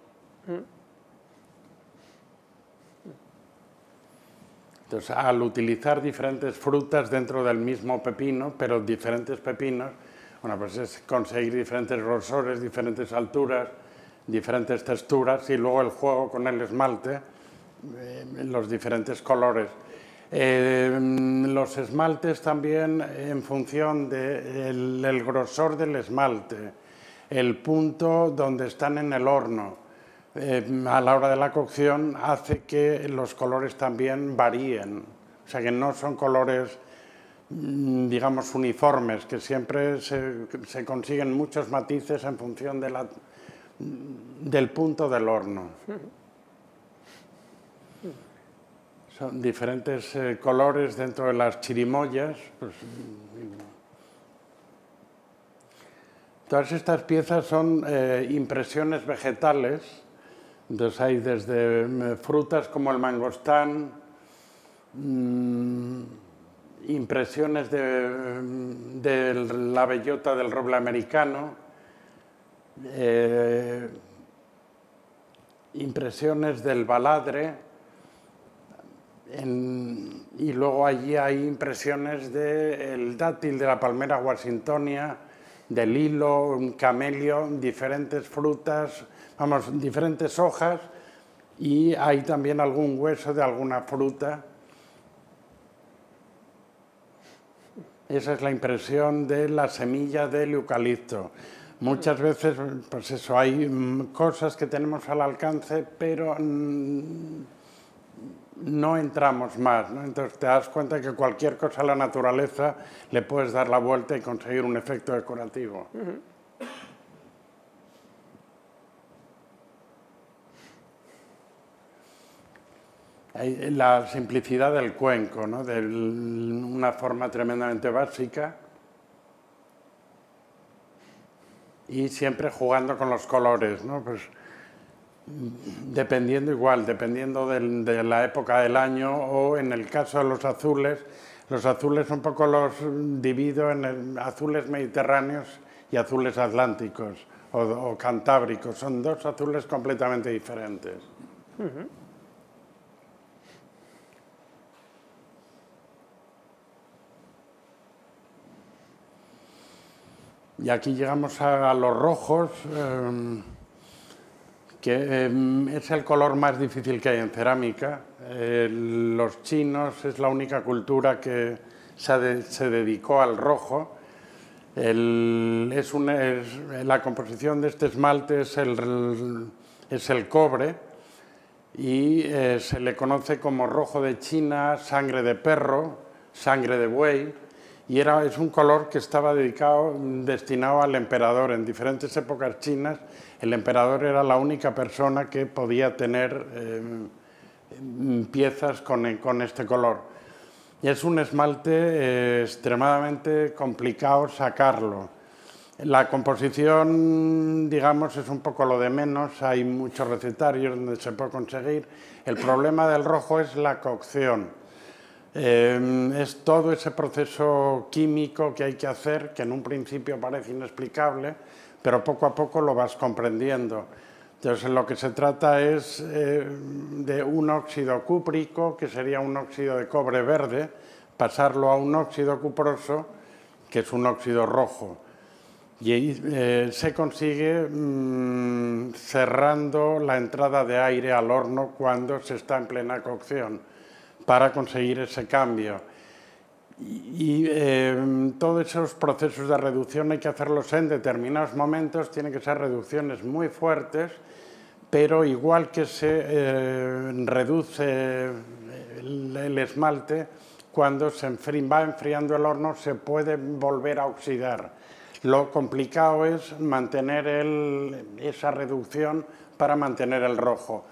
[4.89, 9.91] Entonces, al utilizar diferentes frutas dentro del mismo pepino, pero diferentes pepinos,
[10.41, 13.67] bueno, pues es conseguir diferentes grosores, diferentes alturas,
[14.25, 17.19] diferentes texturas y luego el juego con el esmalte,
[17.99, 19.67] eh, los diferentes colores.
[20.31, 26.71] Eh, los esmaltes también en función del el grosor del esmalte,
[27.29, 29.88] el punto donde están en el horno,
[30.35, 35.03] eh, a la hora de la cocción hace que los colores también varíen.
[35.45, 36.77] O sea que no son colores,
[37.49, 40.47] mm, digamos, uniformes, que siempre se,
[40.85, 43.07] consiguen muchos matices en función la,
[43.79, 45.63] del punto del horno.
[49.17, 52.37] Son diferentes eh, colores dentro de las chirimoyas.
[52.59, 52.73] Pues,
[56.47, 59.81] todas estas piezas son eh, impresiones vegetales.
[60.69, 63.91] Entonces hay desde mm, frutas como el mangostán,
[64.93, 66.01] mm,
[66.87, 71.55] impresiones de, mm, de, la bellota del roble americano,
[72.85, 73.89] eh,
[75.73, 77.69] impresiones del baladre,
[80.39, 85.17] y luego allí hay impresiones del dátil, de la palmera washingtonia,
[85.67, 89.05] del hilo, un camelio, diferentes frutas,
[89.39, 90.81] vamos, diferentes hojas
[91.57, 94.43] y hay también algún hueso de alguna fruta.
[98.07, 101.31] Esa es la impresión de la semilla del eucalipto.
[101.81, 102.57] Muchas veces,
[102.89, 106.35] pues eso, hay cosas que tenemos al alcance, pero
[108.61, 109.89] no entramos más.
[109.89, 110.03] ¿no?
[110.03, 112.75] Entonces te das cuenta que cualquier cosa a la naturaleza
[113.11, 115.87] le puedes dar la vuelta y conseguir un efecto decorativo.
[123.71, 125.63] La simplicidad del cuenco, ¿no?
[125.63, 128.55] de una forma tremendamente básica
[131.87, 133.81] y siempre jugando con los colores.
[134.03, 134.21] Pues,
[135.31, 141.05] Dependiendo igual, dependiendo de la época del año o en el caso de los azules,
[141.49, 142.73] los azules un poco los
[143.21, 145.59] divido en azules mediterráneos
[145.91, 148.77] y azules atlánticos o, cantábricos.
[148.77, 150.95] Son dos azules completamente diferentes.
[160.61, 162.51] Y aquí llegamos a, los rojos.
[162.75, 163.41] Em,
[164.81, 168.01] que em, es el color más difícil que hay en cerámica.
[168.29, 171.57] los chinos es la única cultura que
[171.95, 173.97] se, dedicó al rojo.
[174.75, 179.51] la composición de este esmalte es el,
[179.89, 180.75] es el cobre
[181.77, 185.99] y eh, se le conoce como rojo de China, sangre de perro,
[186.33, 187.33] sangre de buey
[187.89, 191.51] y era, es un color que estaba dedicado, destinado al emperador.
[191.51, 192.99] En diferentes épocas chinas,
[193.41, 197.07] el emperador era la única persona que podía tener eh,
[198.31, 199.07] piezas con,
[199.41, 200.01] este color.
[200.83, 205.09] Y es un esmalte eh, extremadamente complicado sacarlo.
[205.79, 211.31] La composición, digamos, es un poco lo de menos, hay muchos recetarios donde se puede
[211.31, 211.87] conseguir.
[212.23, 214.58] El problema del rojo es la cocción
[215.33, 220.51] Em, es todo ese proceso químico que hay que hacer, que en un principio parece
[220.51, 221.35] inexplicable,
[221.81, 223.85] pero poco a poco lo vas comprendiendo.
[224.35, 229.77] Entonces, lo que se trata es eh, de un óxido cúprico, que sería un óxido
[229.77, 230.69] de cobre verde,
[231.15, 233.05] pasarlo a un óxido cuproso,
[233.69, 234.97] que es un óxido rojo.
[235.81, 242.57] Y eh, se consigue mm, cerrando la entrada de aire al horno cuando se está
[242.57, 243.68] en plena cocción
[244.29, 245.81] para conseguir ese cambio.
[246.79, 252.39] Y eh, todos esos procesos de reducción hay que hacerlos en determinados momentos, tienen que
[252.39, 254.11] ser reducciones muy fuertes,
[254.87, 258.29] pero igual que se eh, reduce
[258.99, 260.27] el, esmalte,
[260.71, 261.27] cuando se
[261.61, 264.73] va enfriando el horno se puede volver a oxidar.
[265.23, 269.25] Lo complicado es mantener esa reducción
[269.57, 270.85] para mantener el rojo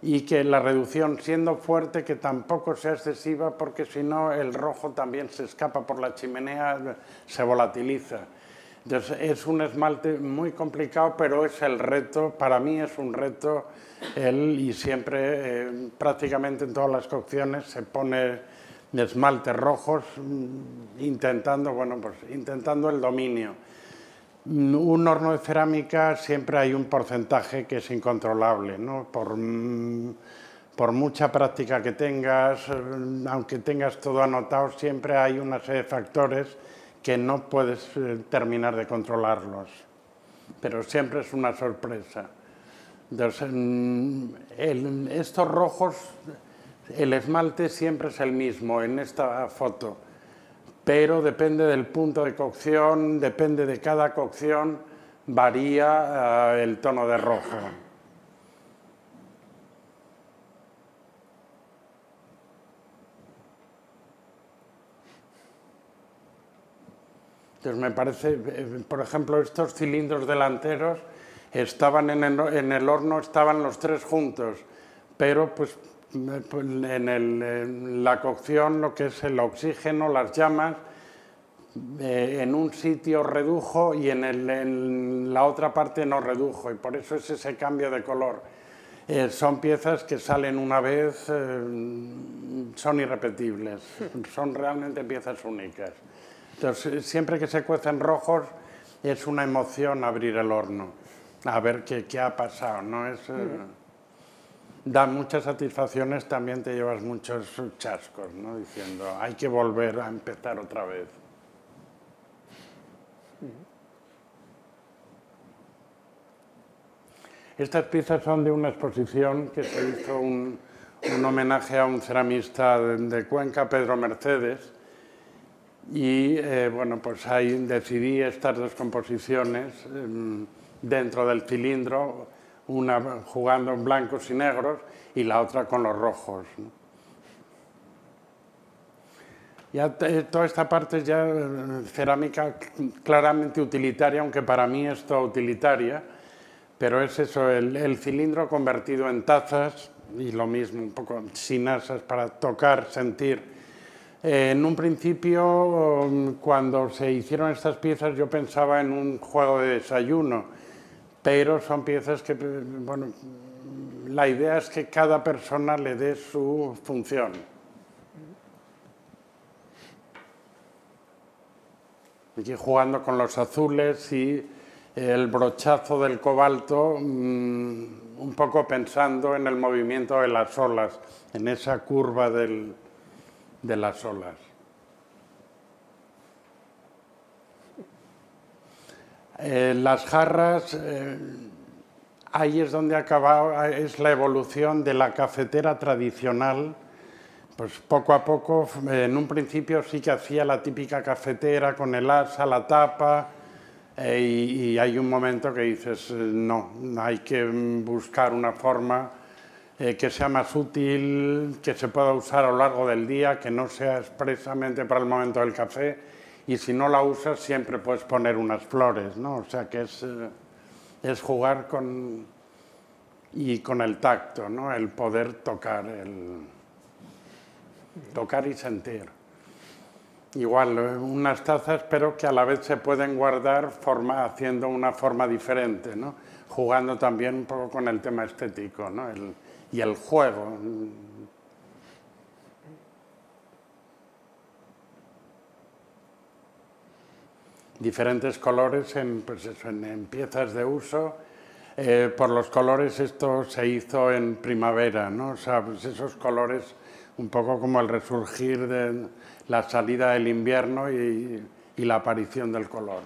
[0.00, 4.90] y que la reducción siendo fuerte que tampoco sea excesiva porque si no el rojo
[4.90, 8.20] también se escapa por la chimenea, se volatiliza.
[8.84, 13.66] Entonces es un esmalte muy complicado, pero es el reto, para mí es un reto
[14.14, 18.40] el, y siempre eh, prácticamente en todas las cocciones se pone
[18.92, 23.54] esmaltes rojos mm, intentando, bueno, pues intentando el dominio
[24.46, 29.08] un horno de cerámica siempre hay un porcentaje que es incontrolable, ¿no?
[29.10, 30.14] por, mm,
[30.92, 32.72] mucha práctica que tengas, eh,
[33.28, 36.56] aunque tengas todo anotado, siempre hay una serie de factores
[37.02, 39.68] que no puedes eh, terminar de controlarlos,
[40.60, 42.30] pero siempre es una sorpresa.
[43.10, 43.50] Entonces,
[45.10, 45.96] estos rojos
[46.96, 49.98] El esmalte siempre es el mismo en esta foto,
[50.88, 54.78] pero depende del punto de cocción, depende de cada cocción,
[55.26, 57.58] varía eh, el tono de rojo.
[67.56, 71.00] Entonces me parece, eh, por ejemplo, estos cilindros delanteros
[71.52, 72.24] estaban en
[72.72, 74.60] el, horno, estaban los tres juntos,
[75.18, 75.78] pero pues,
[76.12, 80.76] pues en, la cocción lo que es el oxígeno, las llamas,
[82.00, 87.16] eh, en un sitio redujo y en, la otra parte no redujo y por eso
[87.16, 88.42] es ese cambio de color.
[89.06, 91.24] Eh, son piezas que salen una vez,
[92.74, 93.80] son irrepetibles,
[94.34, 95.92] son realmente piezas únicas.
[96.54, 98.44] Entonces, siempre que se cuecen rojos
[99.02, 100.92] es una emoción abrir el horno,
[101.44, 103.06] a ver qué, qué ha pasado, ¿no?
[103.06, 103.46] Es, eh,
[104.90, 108.56] da muchas satisfacciones, también te llevas muchos chascos, ¿no?
[108.56, 111.08] Diciendo, hay que volver a empezar otra vez.
[117.58, 120.58] Estas piezas son de una exposición que se hizo un,
[121.16, 124.72] un homenaje a un ceramista de Cuenca, Pedro Mercedes,
[125.92, 130.46] y eh, bueno, pues ahí decidí estas dos composiciones em,
[130.82, 132.28] dentro del cilindro,
[132.68, 134.78] una jugando en blancos y negros
[135.14, 136.46] y la otra con los rojos.
[139.72, 142.56] Ya toda esta parte es ya eh, cerámica
[143.02, 146.02] claramente utilitaria, aunque para mí es toda utilitaria,
[146.78, 151.68] pero es eso, el, el cilindro convertido en tazas y lo mismo, un poco sin
[151.68, 153.58] asas para tocar, sentir
[154.22, 159.74] en un principio, um, cuando se hicieron estas piezas, yo pensaba en un juego de
[159.74, 160.46] desayuno,
[161.22, 163.08] pero son piezas que, bueno,
[164.06, 167.32] la idea es que cada persona le dé su función.
[172.38, 174.48] Aquí jugando con los azules y
[174.94, 180.98] el brochazo del cobalto, mm, un poco pensando en el movimiento de las olas,
[181.32, 182.74] en esa curva de
[183.62, 184.47] las olas.
[189.40, 191.16] Eh, las jarras, eh,
[192.32, 196.74] ahí es donde acabado, es la evolución de la cafetera tradicional.
[197.56, 202.10] Pues poco a poco, en un principio sí que hacía la típica cafetera con el
[202.10, 203.28] asa, la tapa,
[203.96, 206.70] eh, y, hay un momento que dices, no,
[207.00, 209.10] hay que buscar una forma
[209.78, 213.50] eh, que sea más útil, que se pueda usar a lo largo del día, que
[213.50, 216.17] no sea expresamente para el momento del café
[216.48, 219.36] y si no la usas siempre puedes poner unas flores, ¿no?
[219.36, 220.30] O sea que es, eh,
[221.02, 222.24] es jugar con,
[223.34, 224.72] y con el tacto, ¿no?
[224.72, 226.38] El poder tocar, el
[228.14, 229.04] tocar y sentir.
[230.36, 234.92] Igual, eh, unas tazas, pero que a la vez se pueden guardar forma, haciendo una
[234.92, 236.14] forma diferente, ¿no?
[236.48, 239.10] Jugando también un poco con el tema estético, ¿no?
[239.10, 239.34] El,
[239.70, 240.56] y el juego.
[247.80, 251.16] Diferentes colores en, pues en, piezas de uso.
[251.76, 255.30] Eh, por los colores esto se hizo en primavera, ¿no?
[255.30, 256.74] O sea, pues esos colores
[257.18, 259.06] un poco como el resurgir de
[259.46, 261.44] la salida del invierno y,
[261.76, 263.02] la aparición del color.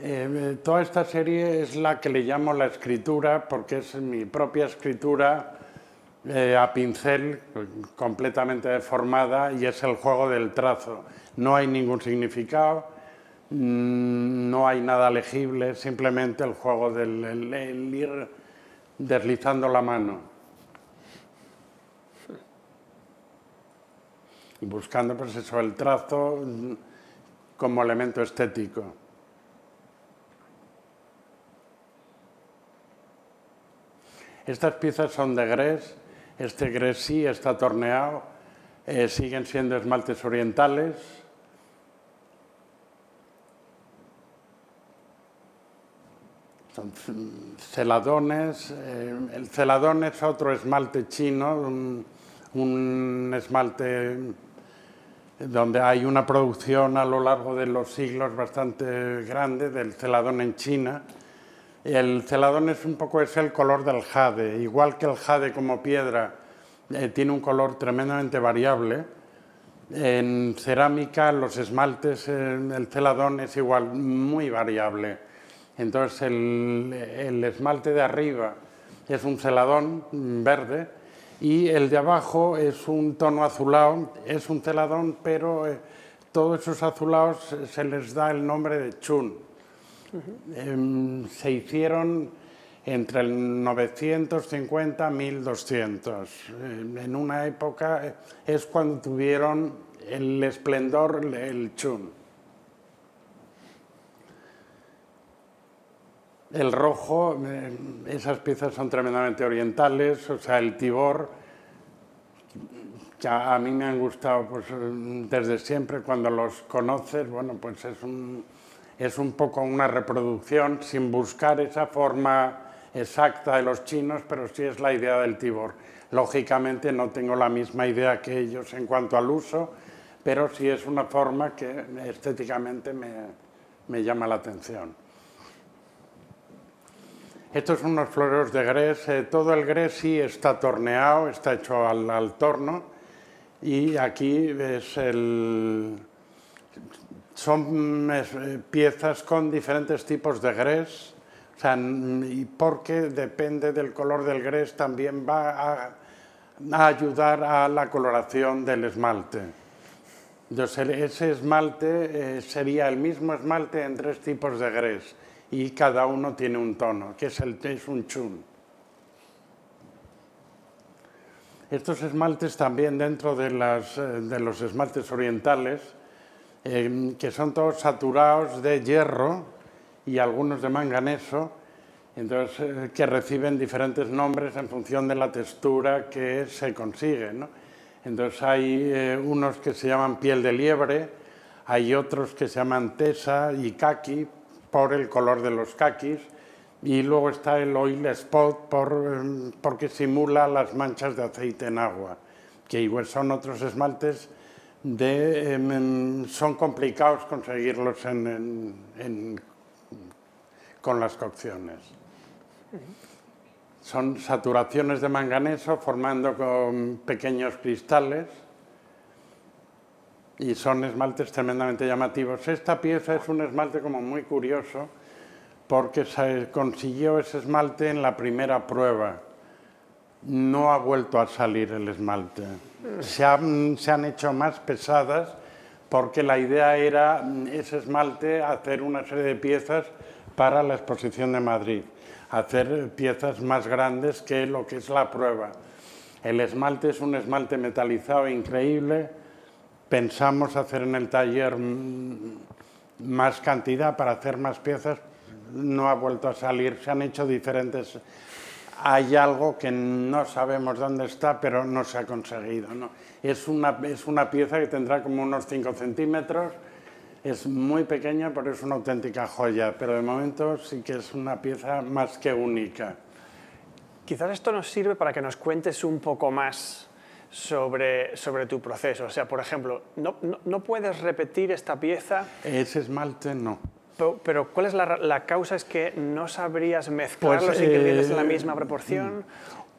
[0.00, 4.64] Eh, toda esta serie es la que le llamo la escritura porque es mi propia
[4.64, 5.57] escritura
[6.28, 7.40] eh, a pincel
[7.96, 11.04] completamente deformada y es el juego del trazo.
[11.36, 12.86] No hay ningún significado,
[13.48, 18.28] mm, no hay nada legible, simplemente el juego del ir
[18.98, 20.20] deslizando la mano.
[24.60, 26.72] Y buscando pues eso, el trazo mm,
[27.56, 28.84] como elemento estético.
[34.44, 35.94] Estas piezas son de grés,
[36.38, 38.22] este grés sí está torneado,
[38.86, 40.96] eh, siguen siendo esmaltes orientales.
[46.74, 46.92] Son
[47.58, 51.56] celadones, eh, el celadón es otro esmalte chino,
[52.54, 54.16] un esmalte
[55.40, 60.54] donde hay una producción a lo largo de los siglos bastante grande del celadón en
[60.54, 61.02] China
[61.94, 65.82] el celadón es un poco es el color del jade, igual que el jade como
[65.82, 66.34] piedra
[66.90, 69.04] eh, tiene un color tremendamente variable.
[69.90, 75.18] En cerámica, los esmaltes, el celadón es igual, muy variable.
[75.78, 78.54] Entonces el, el esmalte de arriba
[79.08, 80.88] es un celadón verde
[81.40, 85.78] y el de abajo es un tono azulado, es un celadón, pero eh,
[86.32, 89.47] todos esos azulados se les da el nombre de chun.
[90.54, 92.30] Em, se hicieron
[92.84, 96.30] entre el 950 y 1200.
[96.96, 98.14] en una época eh,
[98.46, 99.74] es cuando tuvieron
[100.08, 102.10] el esplendor el chun.
[106.50, 107.70] El rojo, eh,
[108.06, 111.28] esas piezas son tremendamente orientales, o sea, el tibor,
[113.20, 114.64] que a mí me han gustado pues,
[115.28, 118.44] desde siempre, cuando los conoces, bueno, pues es un,
[118.98, 122.62] es un poco una reproducción sin buscar esa forma
[122.94, 125.74] exacta de los chinos, pero sí es la idea del tibor.
[126.10, 129.74] Lógicamente no tengo la misma idea que ellos en cuanto al uso,
[130.22, 133.08] pero sí es una forma que estéticamente me,
[133.88, 134.94] me llama la atención.
[137.52, 139.08] Estos son unos floreros de grés.
[139.08, 142.84] Eh, todo el grés sí está torneado, está hecho al, torno.
[143.62, 145.98] Y aquí es el...
[147.38, 151.14] son eh, piezas con diferentes tipos de grés.
[151.56, 155.92] O sea, y porque depende del color del grés también va
[156.72, 159.38] a, ayudar a la coloración del esmalte.
[160.50, 165.14] Entonces, ese esmalte eh, sería el mismo esmalte en tres tipos de grés
[165.52, 168.42] y cada uno tiene un tono, que es, el, es un chun.
[171.70, 175.97] Estos esmaltes también dentro de, las, eh, de los esmaltes orientales,
[176.64, 179.44] eh, que son todos saturados de hierro
[180.06, 181.52] y algunos de manganeso,
[182.16, 187.32] entonces, eh, que reciben diferentes nombres en función de la textura que se consigue.
[187.32, 187.48] ¿no?
[188.04, 191.08] Entonces hay unos que se llaman piel de liebre,
[191.66, 194.26] hay otros que se llaman tesa y kaki,
[194.70, 196.20] por el color de los caquis
[196.82, 201.78] y luego está el oil spot por, em, porque simula las manchas de aceite en
[201.78, 202.16] agua,
[202.68, 204.28] que igual son otros esmaltes
[204.96, 207.98] em, em, son complicados conseguirlos
[210.80, 211.76] con las cocciones.
[213.82, 218.26] Son saturaciones de manganeso formando con pequeños cristales
[220.38, 222.46] y son esmaltes tremendamente llamativos.
[222.48, 224.88] Esta pieza es un esmalte como muy curioso
[225.66, 229.22] porque se consiguió ese esmalte en la primera prueba.
[230.22, 232.44] No ha vuelto a salir el esmalte.
[233.00, 235.28] Se han, se han hecho más pesadas
[235.88, 239.86] porque la idea era ese esmalte hacer una serie de piezas
[240.36, 241.82] para la exposición de Madrid,
[242.30, 245.50] hacer piezas más grandes que lo que es la prueba.
[246.22, 249.10] El esmalte es un esmalte metalizado increíble,
[249.88, 251.56] pensamos hacer en el taller
[252.98, 254.98] más cantidad para hacer más piezas,
[255.52, 257.98] no ha vuelto a salir, se han hecho diferentes.
[258.82, 262.68] Hay algo que no sabemos dónde está, pero no se ha conseguido.
[262.74, 262.90] ¿no?
[263.22, 266.52] Es, una, es una pieza que tendrá como unos 5 centímetros,
[267.24, 271.40] es muy pequeña, pero es una auténtica joya, pero de momento sí que es una
[271.42, 272.94] pieza más que única.
[274.04, 276.88] Quizás esto nos sirve para que nos cuentes un poco más
[277.30, 279.04] sobre, sobre tu proceso.
[279.04, 282.26] O sea, por ejemplo, no, no, puedes repetir esta pieza.
[282.44, 283.58] Ese esmalte no.
[284.22, 285.56] Pero, ¿cuál es la, la, causa?
[285.56, 289.24] ¿Es que no sabrías mezclar pues, los ingredientes en la eh, misma proporción?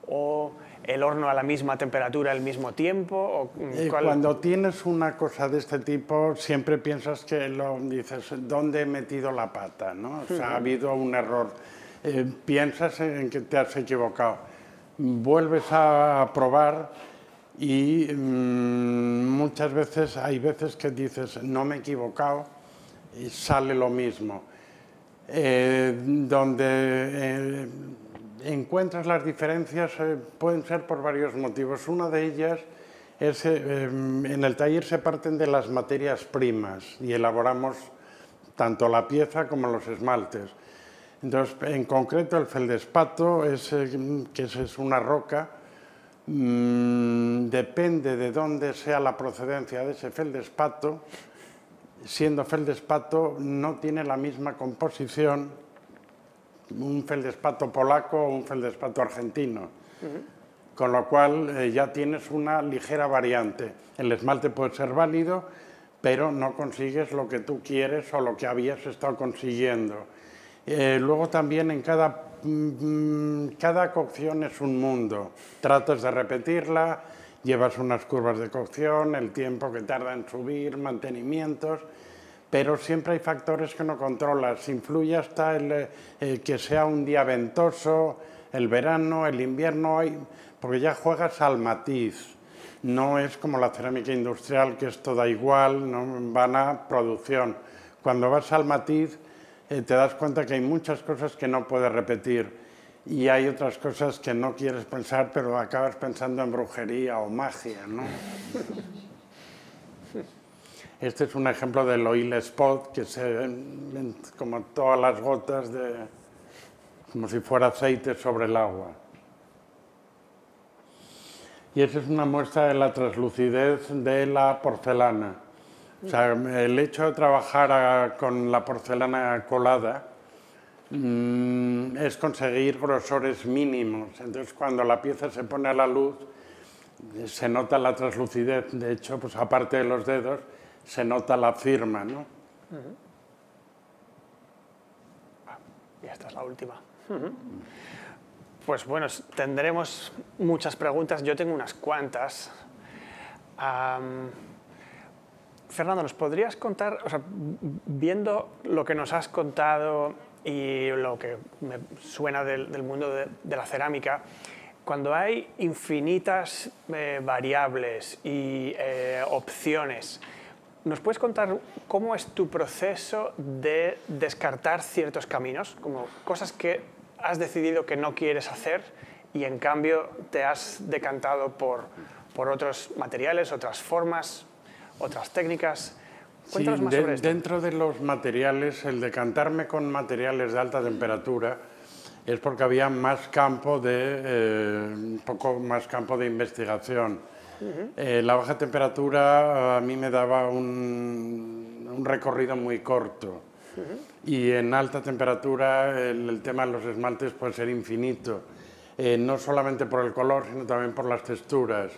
[0.08, 0.54] ¿O
[0.84, 3.16] el horno a la misma temperatura al mismo tiempo?
[3.16, 8.82] O, eh, Cuando tienes una cosa de este tipo, siempre piensas que lo dices, ¿dónde
[8.82, 9.94] he metido la pata?
[9.94, 10.22] ¿no?
[10.22, 11.54] O sea, ha habido un error.
[12.04, 14.38] Eh, piensas en que te has equivocado.
[14.98, 16.92] Vuelves a probar
[17.58, 22.46] y mm, muchas veces hay veces que dices, no me he equivocado,
[23.20, 24.44] y sale lo mismo.
[25.28, 27.68] Eh, donde eh,
[28.46, 31.88] encuentras las diferencias eh, pueden ser por varios motivos.
[31.88, 32.60] Una de ellas
[33.20, 37.78] es, en el taller se parten de las materias primas y elaboramos
[38.56, 40.50] tanto la pieza como los esmaltes.
[41.22, 43.76] Entonces, en concreto, el feldespato, es,
[44.34, 45.50] que es una roca,
[46.32, 51.02] Mm, depende de dónde sea la procedencia de ese feldespato,
[52.06, 55.50] siendo feldespato no tiene la misma composición
[56.72, 59.70] un feldespato polaco o un feldespato argentino.
[60.76, 63.74] Con lo cual eh, ya tienes una ligera variante.
[63.98, 65.44] El esmalte puede ser válido,
[66.00, 69.96] pero no consigues lo que tú quieres o lo que habías estado consiguiendo.
[70.66, 75.32] Eh, luego también en cada Mm, cada cocción es un mundo.
[75.60, 77.04] Tratas de repetirla,
[77.44, 81.80] llevas unas curvas de cocción, el tiempo que tarda en subir, mantenimientos,
[82.50, 84.68] pero siempre hay factores que no controlas.
[84.70, 85.88] Influye hasta el,
[86.20, 88.20] eh, que sea un día ventoso,
[88.52, 90.02] el verano, el invierno,
[90.60, 92.36] porque ya juegas al matiz.
[92.82, 97.56] No es como la cerámica industrial, que esto da igual, no van a producción.
[98.02, 99.20] Cuando vas al matiz,
[99.70, 102.59] eh, te das cuenta que hay muchas cosas que no puedes repetir
[103.10, 107.88] y hay otras cosas que no quieres pensar, pero acabas pensando en brujería o magia,
[107.88, 108.04] ¿no?
[111.02, 115.96] Este es un ejemplo del oil spot, que se ven como todas las gotas de,
[117.10, 118.92] como si fuera aceite sobre el agua.
[121.74, 125.36] Y esa es una muestra de la translucidez de la porcelana.
[126.06, 130.10] O sea, el hecho de trabajar con la porcelana colada
[130.90, 134.20] mm, es conseguir grosores mínimos.
[134.20, 136.16] Entonces, cuando la pieza se pone a la luz,
[137.26, 138.72] se nota la translucidez.
[138.72, 140.40] De hecho, pues aparte de los dedos,
[140.84, 142.26] se nota la firma, ¿no?
[146.04, 146.82] Y esta es la última.
[148.66, 151.24] Pues bueno, tendremos muchas preguntas.
[151.24, 152.52] Yo tengo unas cuantas.
[155.70, 160.14] Fernando, ¿nos podrías contar, o sea, viendo lo que nos has contado
[160.44, 164.22] y lo que me suena del, mundo de, la cerámica,
[164.86, 170.20] cuando hay infinitas eh, variables y eh, opciones,
[170.86, 171.58] ¿Nos puedes contar
[171.90, 176.82] cómo es tu proceso de descartar ciertos caminos, como cosas que
[177.18, 178.82] has decidido que no quieres hacer
[179.34, 181.84] y en cambio te has decantado por,
[182.34, 184.46] por otros materiales, otras formas,
[185.00, 185.99] otras técnicas?
[186.52, 187.28] Cuéntanos más sobre esto.
[187.28, 191.58] Dentro de los materiales, el decantarme con materiales de alta temperatura
[192.26, 197.20] es porque había más campo de, eh, un poco más campo de investigación
[197.98, 203.42] eh, la baja temperatura a mí me daba un, recorrido muy corto.
[204.26, 208.42] Y en alta temperatura el, tema de los esmaltes puede ser infinito,
[208.98, 211.92] eh, no solamente por el color, sino también por las texturas.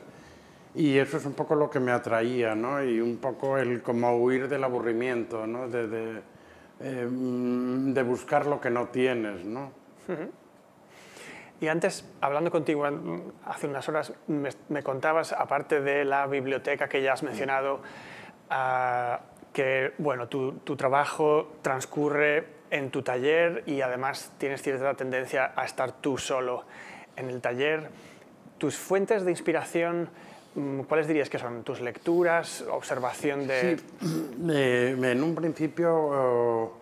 [0.73, 2.83] Y eso es un poco lo que me atraía, ¿no?
[2.83, 5.67] Y un poco el como huir del aburrimiento, ¿no?
[5.67, 6.21] De, de,
[6.79, 9.71] eh, de buscar lo que no tienes, ¿no?
[11.59, 12.85] Y antes, hablando contigo
[13.45, 17.81] hace unas horas, me, contabas, aparte de la biblioteca que ya has mencionado,
[18.49, 19.21] ah,
[19.53, 25.65] que bueno, tu, tu, trabajo transcurre en tu taller y además tienes cierta tendencia a
[25.65, 26.65] estar tú solo
[27.15, 27.89] en el taller.
[28.57, 30.30] ¿Tus fuentes de inspiración, mm,
[30.87, 31.63] cuáles dirías que son?
[31.63, 33.77] ¿Tus lecturas, observación de...?
[33.77, 36.81] Sí, en un principio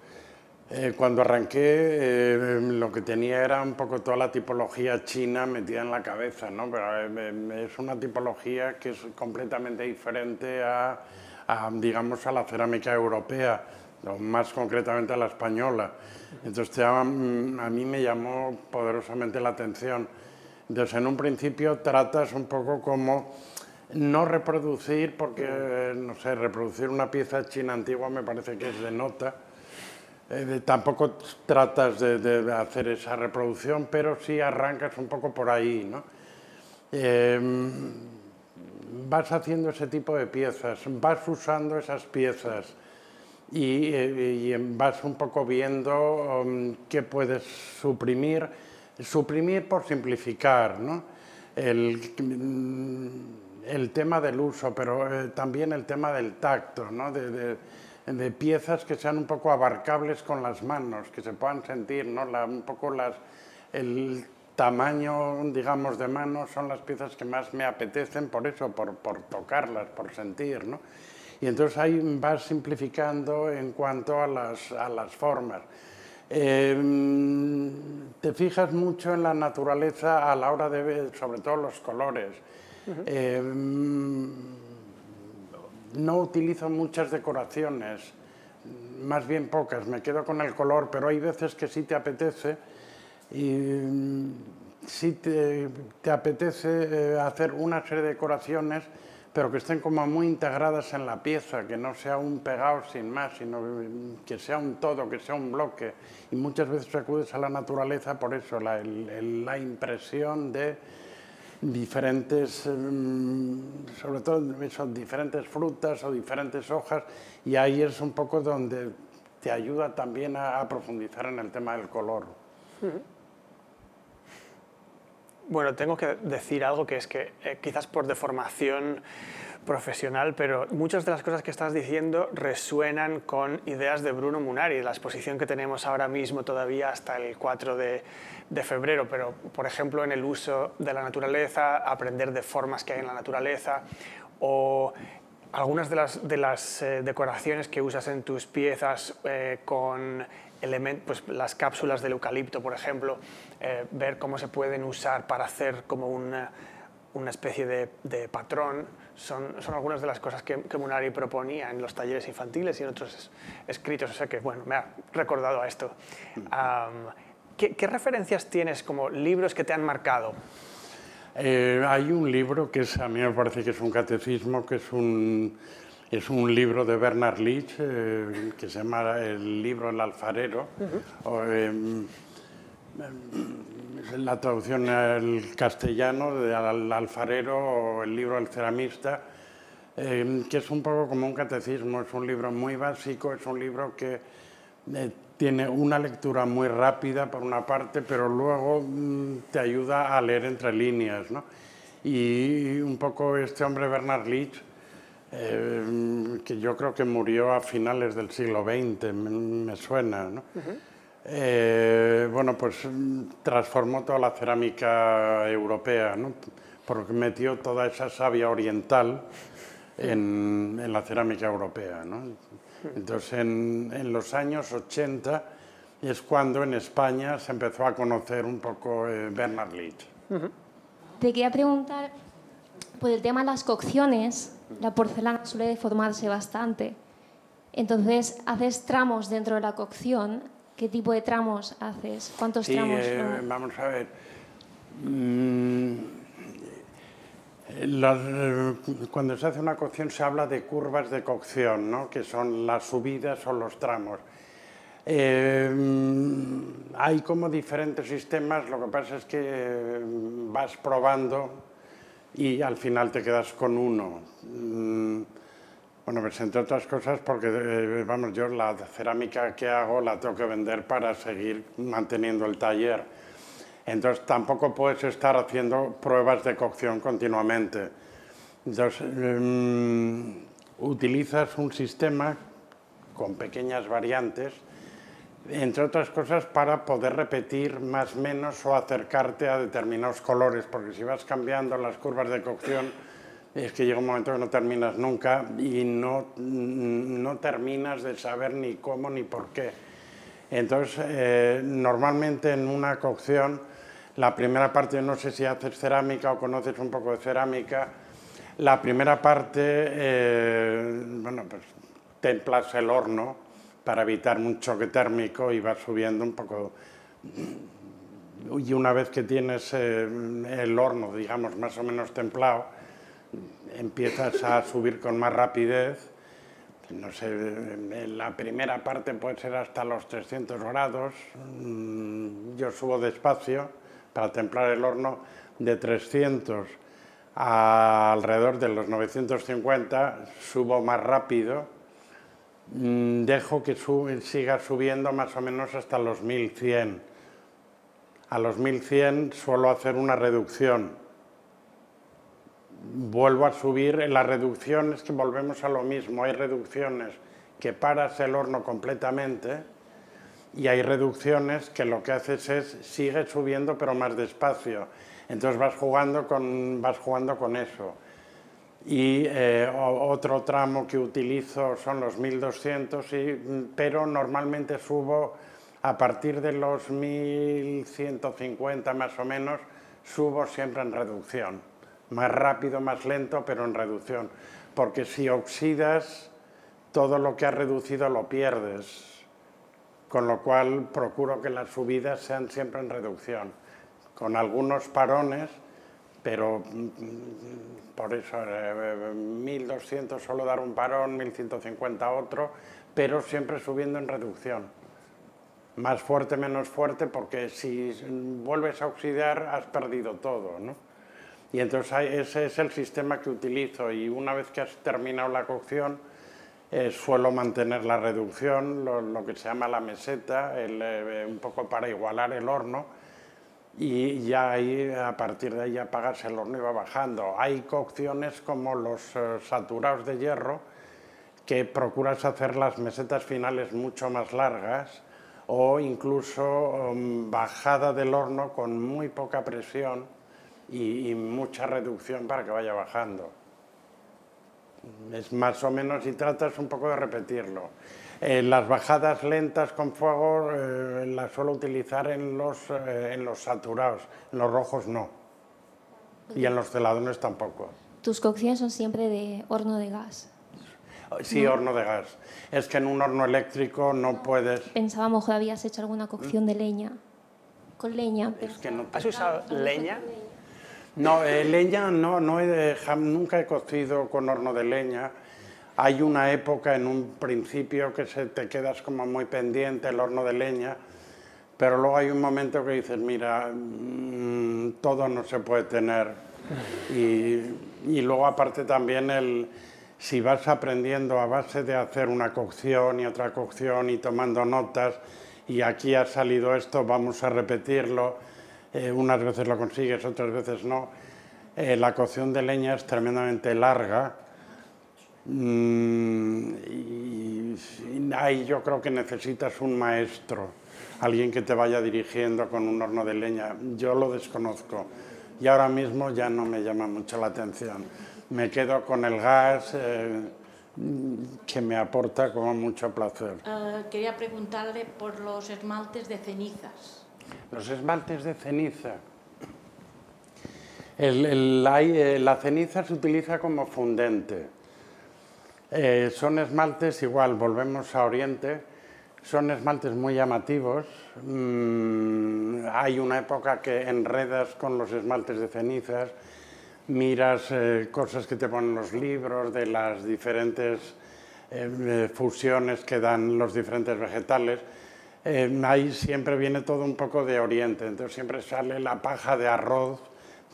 [0.71, 5.81] eh, cuando arranqué, eh, lo que tenía era un poco toda la tipología china metida
[5.81, 6.69] en la cabeza, ¿no?
[6.69, 10.99] Pero eh, es una tipología que es completamente diferente a,
[11.71, 13.63] digamos, a la cerámica europea,
[14.05, 15.91] o más concretamente a la española.
[16.45, 20.07] Entonces, a mí me llamó poderosamente la atención.
[20.69, 23.33] Entonces, en un principio tratas un poco como
[23.93, 28.91] no reproducir, porque, no sé, reproducir una pieza china antigua me parece que es de
[28.91, 29.35] nota,
[30.29, 36.03] eh, tampoco tratas de, hacer esa reproducción, pero sí arrancas un poco por ahí, ¿no?
[36.91, 37.93] Em,
[39.09, 42.75] vas haciendo ese tipo de piezas, vas usando esas piezas
[43.51, 47.43] y, eh, vas un poco viendo um, qué puedes
[47.81, 48.47] suprimir,
[48.99, 51.03] suprimir por simplificar, ¿no?
[51.55, 51.99] El,
[53.69, 57.11] el tema del uso, pero eh, también el tema del tacto, ¿no?
[57.11, 57.57] de,
[58.05, 62.23] de piezas que sean un poco abarcables con las manos, que se puedan sentir, ¿no?
[62.45, 63.15] un poco las,
[63.71, 68.95] el tamaño, digamos, de manos son las piezas que más me apetecen por eso, por,
[68.95, 70.79] por tocarlas, por sentir, ¿no?
[71.39, 75.61] Y entonces ahí vas simplificando en cuanto a las, a las formas.
[76.29, 77.71] Em,
[78.19, 82.33] te fijas mucho en la naturaleza a la hora de ver, sobre todo los colores
[85.93, 88.13] no utilizo muchas decoraciones,
[89.03, 92.57] más bien pocas, me quedo con el color, pero hay veces que sí te apetece
[93.31, 94.33] y mm,
[94.85, 95.69] sí te,
[96.11, 98.83] apetece eh, hacer una serie de decoraciones,
[99.31, 103.09] pero que estén como muy integradas en la pieza, que no sea un pegado sin
[103.09, 103.61] más, sino
[104.25, 105.93] que sea un todo, que sea un bloque.
[106.31, 110.77] Y muchas veces acudes a la naturaleza por eso, la impresión de
[111.61, 117.03] diferentes, em, sobre todo son diferentes frutas o diferentes hojas,
[117.45, 118.91] y ahí es un poco donde
[119.41, 122.25] te ayuda también a, profundizar en el tema del color.
[125.47, 129.01] Bueno, tengo que decir algo que es que eh, quizás por deformación
[129.65, 134.81] profesional, pero muchas de las cosas que estás diciendo resuenan con ideas de Bruno Munari,
[134.81, 138.03] la exposición que tenemos ahora mismo todavía hasta el 4 de,
[138.63, 142.99] febrero, pero por ejemplo en el uso de la naturaleza, aprender de formas que hay
[142.99, 143.83] en la naturaleza
[144.39, 144.93] o
[145.51, 150.25] algunas de las, de las eh, decoraciones que usas en tus piezas eh, con
[151.05, 153.17] pues, las cápsulas del eucalipto, por ejemplo,
[153.59, 156.51] eh, ver cómo se pueden usar para hacer como una,
[157.13, 161.71] una especie de, de patrón, son, son, algunas de las cosas que, que, Munari proponía
[161.71, 163.31] en los talleres infantiles y en otros
[163.67, 165.91] escritos, o sea que, bueno, me ha recordado a esto.
[167.59, 170.33] ¿Qué, ¿qué, referencias tienes como libros que te han marcado?
[171.35, 174.75] Eh, hay un libro que es, a mí me parece que es un catecismo, que
[174.75, 175.57] es un,
[176.09, 180.69] es un libro de Bernard Leach, eh, que se llama El libro El alfarero.
[181.25, 182.07] Em,
[184.17, 189.21] la traducción al castellano de Al alfarero o el libro El ceramista,
[189.97, 193.59] em, que es un poco como un catecismo, es un libro muy básico, es un
[193.59, 194.19] libro que
[194.93, 200.21] eh, tiene una lectura muy rápida por una parte, pero luego mm, te ayuda a
[200.21, 201.31] leer entre líneas.
[201.31, 201.45] ¿no?
[202.03, 204.61] Y un poco este hombre Bernard Leach,
[205.31, 210.25] eh, que yo creo que murió a finales del siglo XX, me, suena.
[210.25, 210.43] ¿no?
[211.23, 212.85] Eh, bueno, pues
[213.41, 216.33] transformó toda la cerámica europea, ¿no?
[216.85, 219.21] porque metió toda esa savia oriental
[219.97, 222.03] en, en la cerámica europea.
[222.03, 222.35] ¿no?
[222.95, 225.43] Entonces, en, los años 80
[226.01, 230.05] es cuando en España se empezó a conocer un poco eh, Bernard Leach.
[231.19, 232.11] Te quería preguntar,
[232.99, 236.95] por el tema de las cocciones, la porcelana suele deformarse bastante.
[237.73, 240.43] Entonces, ¿haces tramos dentro de la cocción?
[240.75, 242.33] ¿Qué tipo de tramos haces?
[242.37, 242.99] ¿Cuántos tramos?
[243.01, 244.07] Eh, vamos a ver.
[245.03, 246.18] Mm,
[247.71, 248.75] eh,
[249.11, 252.09] cuando se hace una cocción se habla de curvas de cocción, ¿no?
[252.09, 254.19] que son las subidas o los tramos.
[255.05, 255.71] Eh,
[256.95, 259.99] hay como diferentes sistemas, lo que pasa es que
[260.51, 261.63] vas probando
[262.35, 264.21] y al final te quedas con uno.
[264.43, 265.21] Mm,
[266.05, 270.35] bueno, pues entre otras cosas porque, eh, vamos, yo la cerámica que hago la tengo
[270.35, 273.28] que vender para seguir manteniendo el taller
[273.89, 277.89] entonces tampoco puedes estar haciendo pruebas de cocción continuamente.
[278.65, 280.45] Entonces em,
[280.79, 282.35] utilizas un sistema
[283.15, 284.53] con pequeñas variantes,
[285.49, 291.03] entre otras cosas para poder repetir más menos o acercarte a determinados colores, porque si
[291.03, 292.91] vas cambiando las curvas de cocción,
[293.55, 298.53] es que llega un momento que no terminas nunca y no, no terminas de saber
[298.53, 299.71] ni cómo ni por qué.
[300.51, 303.61] Entonces, eh, normalmente en una cocción
[304.15, 307.87] la primera parte, no sé si haces cerámica o conoces un poco de cerámica.
[308.57, 311.61] La primera parte, eh, bueno, pues
[312.19, 313.37] templas el horno
[313.83, 316.73] para evitar un choque térmico y vas subiendo un poco.
[318.57, 322.65] Y una vez que tienes eh, el horno, digamos, más o menos templado,
[323.77, 326.09] empiezas a subir con más rapidez.
[326.89, 331.13] No sé, la primera parte puede ser hasta los 300 grados.
[331.61, 333.78] Mm, yo subo despacio
[334.19, 335.19] para templar el horno
[335.59, 336.67] de 300
[337.35, 341.67] a alrededor de los 950, subo más rápido,
[342.73, 343.77] mm, dejo que
[344.21, 347.01] siga subiendo más o menos hasta los 1100.
[348.29, 350.97] A los 1100 suelo hacer una reducción.
[352.93, 357.13] Vuelvo a subir, en las reducciones que volvemos a lo mismo, hay reducciones
[357.57, 359.63] que paras el horno completamente,
[360.55, 364.87] y hay reducciones que lo que haces es sigue subiendo pero más despacio.
[365.27, 367.93] Entonces vas jugando con, vas jugando con eso.
[368.85, 373.05] Y eh, otro tramo que utilizo son los 1200,
[373.75, 375.35] pero normalmente subo
[375.81, 379.59] a partir de los 1150 más o menos,
[380.03, 381.61] subo siempre en reducción.
[382.09, 384.31] Más rápido, más lento, pero en reducción.
[384.73, 386.31] Porque si oxidas,
[386.91, 389.18] todo lo que has reducido lo pierdes
[390.09, 393.53] con lo cual procuro que las subidas sean siempre en reducción,
[394.15, 395.49] con algunos parones,
[396.23, 398.37] pero mm, por eso
[399.13, 402.51] 1200 eh, solo dar un parón, 1150 otro,
[402.93, 404.67] pero siempre subiendo en reducción.
[405.75, 407.93] Más fuerte, menos fuerte, porque si
[408.43, 410.59] vuelves a oxidar has perdido todo.
[410.59, 410.75] ¿no?
[411.53, 415.45] Y entonces ese es el sistema que utilizo y una vez que has terminado la
[415.45, 415.99] cocción,
[416.71, 421.89] eh, suelo mantener la reducción, lo, que se llama la meseta, eh, un poco para
[421.89, 422.85] igualar el horno.
[423.77, 427.35] y ya ahí, a partir de ahí apagarse el horno y va bajando.
[427.39, 430.59] Hay cocciones como los eh, saturados de hierro,
[431.45, 435.01] que procuras hacer las mesetas finales mucho más largas
[435.47, 440.05] o incluso um, bajada del horno con muy poca presión
[440.71, 443.38] y mucha reducción para que vaya bajando.
[445.11, 447.69] Es más o menos y tratas un poco de repetirlo.
[448.21, 453.39] Eh, las bajadas lentas con fuego eh, las suelo utilizar en los, eh, en los
[453.43, 454.01] saturados,
[454.31, 455.09] en los rojos no.
[456.35, 457.69] Y en los celadones tampoco.
[458.01, 460.31] Tus cocciones son siempre de horno de gas.
[461.21, 462.17] Sí, horno de gas.
[462.51, 464.61] Es que en un horno eléctrico no puedes...
[464.61, 466.93] Pensábamos que habías hecho alguna cocción de leña.
[467.77, 468.33] Con leña.
[468.41, 469.99] Es que no ¿Has usado leña?
[470.99, 475.09] No, eh, leña no, no he nunca he cocido con horno de leña.
[475.77, 480.25] Hay una época en un principio que se te quedas como muy pendiente el horno
[480.25, 480.75] de leña,
[481.55, 486.09] pero luego hay un momento que dices, mira, mm, todo no se puede tener.
[486.93, 487.43] Y,
[487.87, 489.47] y luego aparte también el,
[489.97, 494.95] si vas aprendiendo a base de hacer una cocción y otra cocción y tomando notas,
[495.47, 498.17] y aquí ha salido esto, vamos a repetirlo,
[498.73, 500.89] eh, unas veces lo consigues, otras veces no.
[501.55, 504.15] Eh, la cocción de leña es tremendamente larga
[505.25, 510.51] mm, y, y ahí yo creo que necesitas un maestro,
[511.01, 513.55] alguien que te vaya dirigiendo con un horno de leña.
[513.75, 514.85] Yo lo desconozco
[515.39, 517.85] y ahora mismo ya no me llama mucho la atención.
[518.29, 520.21] Me quedo con el gas eh,
[521.45, 523.37] que me aporta como mucho placer.
[523.45, 527.05] Eh, quería preguntarle por los esmaltes de cenizas.
[527.51, 528.95] Los esmaltes de ceniza.
[531.01, 534.47] Eh, la ceniza se utiliza como fundente.
[535.71, 538.59] Eh, son esmaltes igual, volvemos a Oriente,
[539.21, 540.85] son esmaltes muy llamativos.
[541.23, 546.09] Mm, hay una época que enredas con los esmaltes de cenizas,
[546.87, 550.95] miras eh, cosas que te ponen los libros de las diferentes
[552.13, 554.59] fusiones que dan los diferentes vegetales.
[555.31, 559.47] Eh, ahí siempre viene todo un poco de Oriente, entonces siempre sale la paja de
[559.47, 559.99] arroz,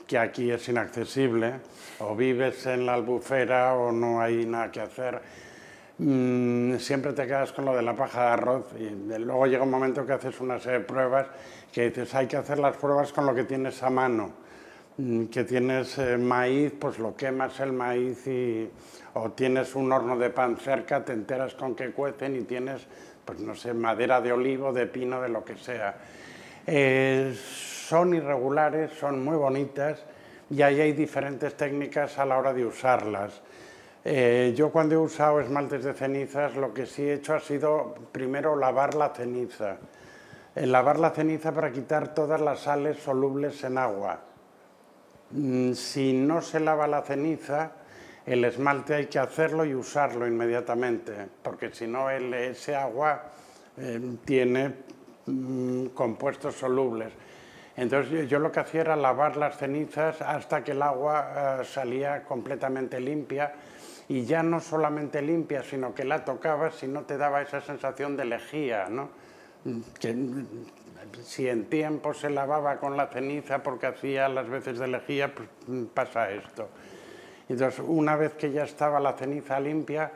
[0.06, 1.62] que aquí es inaccesible,
[2.00, 5.22] o vives en la albufera o no hay nada que hacer.
[5.98, 9.72] Mm, siempre te quedas con lo de la paja de arroz y luego llega un
[9.72, 11.28] momento que haces una serie de pruebas
[11.72, 14.34] que dices hay que hacer las pruebas con lo que tienes a mano.
[14.98, 18.70] Mm, Que tienes eh, maíz, pues lo quemas el maíz y,
[19.14, 22.86] o tienes un horno de pan cerca, te enteras con que cuecen y tienes,
[23.26, 25.96] pues no sé, madera de olivo, de pino, de lo que sea.
[26.68, 30.04] Eh, son irregulares, son muy bonitas
[30.50, 33.42] y ahí hay diferentes técnicas a la hora de usarlas.
[34.04, 37.96] Eh, yo cuando he usado esmaltes de cenizas lo que sí he hecho ha sido
[38.12, 39.78] primero lavar la ceniza.
[40.54, 44.20] El lavar la ceniza para quitar todas las sales solubles en agua.
[45.32, 47.72] Mm, Si no se lava la ceniza,
[48.26, 51.14] el esmalte hay que hacerlo y usarlo inmediatamente,
[51.44, 53.24] porque si no ese agua
[53.78, 54.74] eh, tiene
[55.28, 57.14] mm, compuestos solubles.
[57.78, 62.24] Entonces yo, lo que hacía era lavar las cenizas hasta que el agua eh, salía
[62.24, 63.54] completamente limpia
[64.08, 68.16] y ya no solamente limpia, sino que la tocabas y no te daba esa sensación
[68.16, 69.10] de lejía, ¿no?
[69.66, 70.46] Mm, Que, mm,
[71.24, 75.48] si en tiempo se lavaba con la ceniza porque hacía las veces de lejía, pues
[75.94, 76.70] pasa esto.
[77.48, 80.12] Entonces, una vez que ya estaba la ceniza limpia,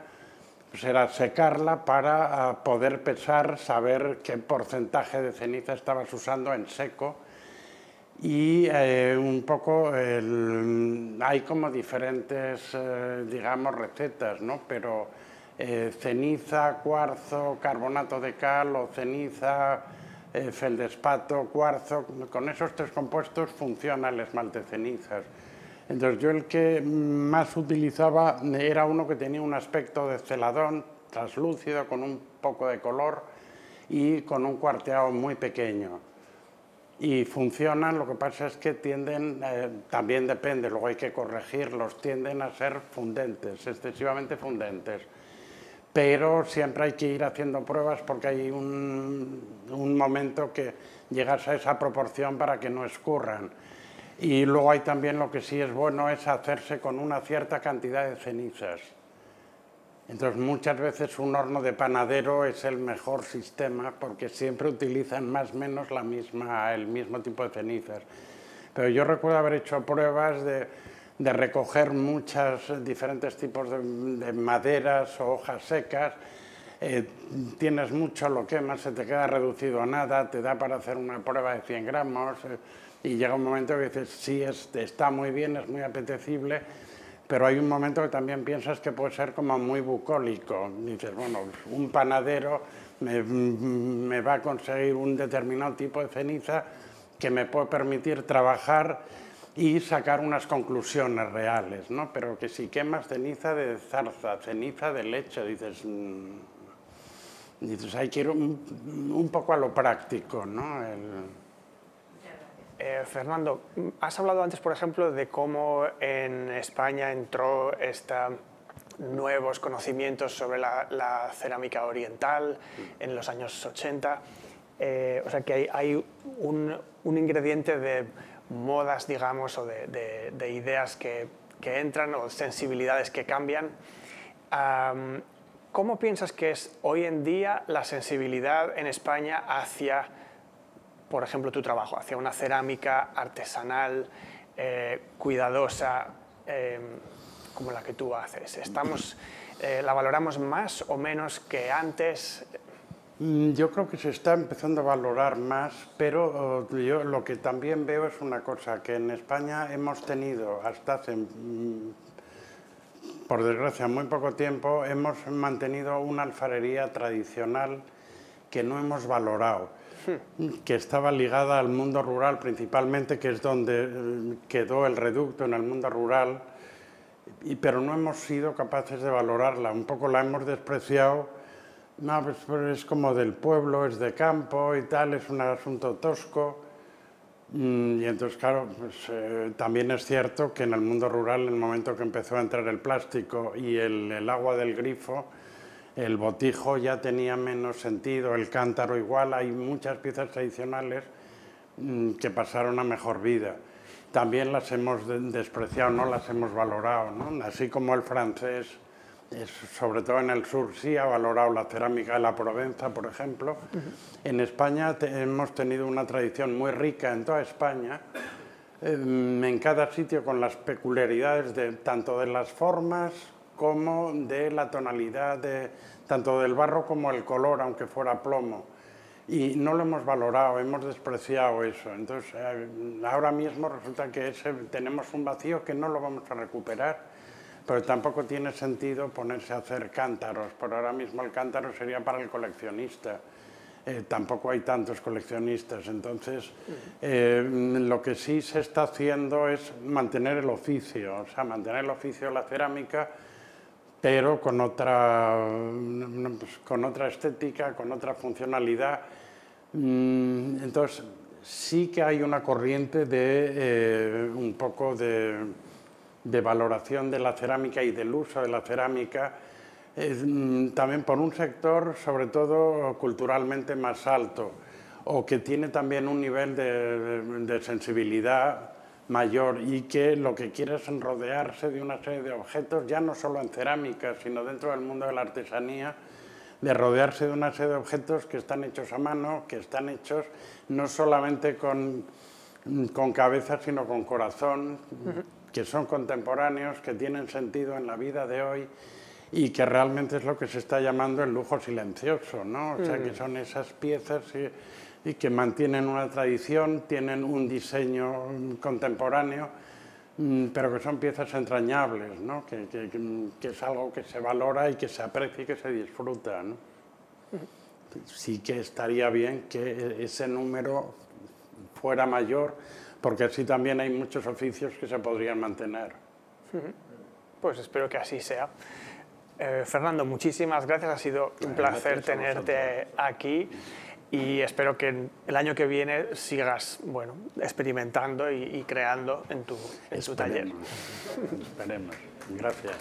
[0.70, 6.68] pues era secarla para ah, poder pesar, saber qué porcentaje de ceniza estabas usando en
[6.68, 7.16] seco
[8.22, 14.60] y eh, un poco hay como diferentes, eh, digamos, recetas, ¿no?
[14.68, 15.08] Pero
[15.62, 19.82] eh, ceniza, cuarzo, carbonato de cal o ceniza,
[20.32, 25.22] eh, feldespato, cuarzo, con esos tres compuestos funciona el esmalte cenizas.
[25.90, 31.86] Entonces yo el que más utilizaba era uno que tenía un aspecto de celadón, translúcido,
[31.86, 33.24] con un poco de color
[33.88, 36.00] y con un cuarteado muy pequeño
[37.00, 41.98] y funcionan, lo que pasa es que tienden, eh, también depende, luego hay que corregirlos,
[42.00, 45.02] tienden a ser fundentes, excesivamente fundentes.
[45.92, 50.74] Pero siempre hay que ir haciendo pruebas porque hay un, un momento que
[51.08, 53.50] llegas a esa proporción para que no escurran.
[54.20, 58.08] Y luego hay también lo que sí es bueno es hacerse con una cierta cantidad
[58.08, 58.80] de cenizas.
[60.08, 65.52] Entonces muchas veces un horno de panadero es el mejor sistema porque siempre utilizan más
[65.52, 68.02] o menos la misma, el mismo tipo de cenizas.
[68.74, 70.66] Pero yo recuerdo haber hecho pruebas de,
[71.18, 76.12] de recoger muchos diferentes tipos de, de maderas o hojas secas.
[76.80, 77.06] eh,
[77.58, 81.20] tienes mucho, lo quemas, se te queda reducido a nada, te da para hacer una
[81.20, 82.36] prueba de 100 gramos.
[82.44, 82.58] eh,
[83.02, 86.60] y llega un momento que dices, sí, está muy bien, es muy apetecible,
[87.26, 90.70] pero hay un momento que también piensas que puede ser como muy bucólico.
[90.84, 91.40] Dices, bueno,
[91.70, 92.62] un panadero
[93.00, 96.64] me, me va a conseguir un determinado tipo de ceniza
[97.18, 99.00] que me puede permitir trabajar
[99.56, 102.12] y sacar unas conclusiones reales, ¿no?
[102.12, 106.30] Pero que si quemas ceniza de zarza, ceniza de leche, dices, mm,
[107.60, 110.82] dices hay que ir un, poco a lo práctico, ¿no?
[112.82, 113.60] Eh, Fernando,
[114.00, 118.30] has hablado antes, por ejemplo, de cómo en España entró esta
[118.98, 122.58] nuevos conocimientos sobre la, cerámica oriental
[122.98, 124.22] en los años 80.
[124.78, 126.02] Eh, o sea que hay,
[126.38, 126.74] un,
[127.04, 128.06] un, ingrediente de
[128.48, 131.28] modas, digamos, o de, ideas que,
[131.62, 133.70] entran o sensibilidades que cambian.
[135.72, 140.08] ¿Cómo piensas que es hoy en día la sensibilidad en España hacia,
[141.10, 144.08] por ejemplo, tu trabajo, hacia una cerámica artesanal,
[144.56, 146.06] eh, cuidadosa,
[146.46, 146.82] em,
[147.52, 148.58] como la que tú haces?
[148.58, 149.16] ¿Estamos,
[149.60, 152.46] eh, ¿La valoramos más o menos que antes?
[153.18, 157.36] Mm, yo creo que se está empezando a valorar más, pero oh, yo lo que
[157.36, 161.92] también veo es una cosa, que en España hemos tenido hasta hace, mm,
[163.26, 167.82] por desgracia, muy poco tiempo, hemos mantenido una alfarería tradicional
[168.48, 169.79] que no hemos valorado.
[170.64, 175.54] Que estaba ligada al mundo rural principalmente, que es donde eh, quedó el reducto en
[175.54, 176.42] el mundo rural,
[177.60, 181.40] pero no hemos sido capaces de valorarla, un poco la hemos despreciado
[182.00, 186.64] no, pues, es como del pueblo, es de campo y tal, es un asunto tosco.
[187.52, 191.48] Mm, y entonces, claro, pues, eh, también es cierto que en el mundo rural, en
[191.48, 195.26] el momento que empezó a entrar el plástico y el, agua del grifo,
[196.04, 201.04] el botijo ya tenía menos sentido, el cántaro igual, hay muchas piezas tradicionales
[201.76, 203.56] mm, que pasaron a mejor vida.
[204.10, 207.44] También las hemos despreciado, no las hemos valorado, ¿no?
[207.44, 208.78] así como el francés
[209.78, 213.56] sobre todo en el sur sí ha valorado la cerámica de la Provenza, por ejemplo.
[214.24, 218.00] En España hemos tenido una tradición muy rica en toda España,
[218.82, 223.12] em, en cada sitio con las peculiaridades de, tanto de las formas
[223.60, 225.68] como de la tonalidad, de,
[226.06, 228.64] tanto del barro como el color, aunque fuera plomo.
[229.28, 231.92] Y no lo hemos valorado, hemos despreciado eso.
[231.92, 234.32] Entonces, eh, ahora mismo resulta que
[234.70, 237.10] tenemos un vacío que no lo vamos a recuperar
[237.66, 242.20] pero tampoco tiene sentido ponerse a hacer cántaros, por ahora mismo el cántaro sería para
[242.20, 243.20] el coleccionista.
[243.86, 246.50] Eh, tampoco hay tantos coleccionistas, entonces
[247.00, 251.90] eh, lo que sí se está haciendo es mantener el oficio, o sea, mantener el
[251.90, 253.08] oficio de la cerámica,
[254.00, 255.36] pero con otra,
[256.38, 259.00] pues, con otra estética, con otra funcionalidad.
[259.72, 261.04] Mm, entonces,
[261.42, 265.36] sí que hay una corriente de eh, un poco de
[266.24, 269.34] de valoración de la cerámica y del uso de la cerámica,
[269.96, 274.52] mm, también por un sector sobre todo culturalmente más alto
[275.04, 278.69] o que tiene también un nivel de, sensibilidad
[279.10, 283.14] mayor y que lo que quiere es rodearse de una serie de objetos, ya no
[283.14, 285.94] solo en cerámica, sino dentro del mundo de la artesanía,
[286.60, 290.26] de rodearse de una serie de objetos que están hechos a mano, que están hechos
[290.68, 292.04] no solamente con,
[292.92, 294.78] con cabeza, sino con corazón
[295.52, 298.66] que son contemporáneos, que tienen sentido en la vida de hoy
[299.32, 302.74] y que realmente es lo que se está llamando el lujo silencioso, ¿no?
[302.74, 303.16] O sea, que mm.
[303.16, 304.48] son esas piezas y,
[305.18, 309.48] que mantienen una tradición, tienen un diseño contemporáneo,
[310.18, 312.44] mm, pero que son piezas entrañables, ¿no?
[312.44, 316.42] Que, que, es algo que se valora y que se aprecia y que se disfruta,
[316.42, 316.56] ¿no?
[318.04, 320.94] Sí que estaría bien que ese número
[321.74, 322.54] fuera mayor
[323.00, 325.92] porque así también hay muchos oficios que se podrían mantener.
[327.40, 328.48] Pues espero que así sea.
[329.38, 333.48] Eh, Fernando, muchísimas gracias, ha sido un placer tenerte aquí
[334.10, 339.56] y espero que el año que viene sigas bueno, experimentando y, creando en tu,
[339.90, 340.48] en tu taller.
[341.40, 341.94] Esperemos.
[342.30, 342.76] Gracias.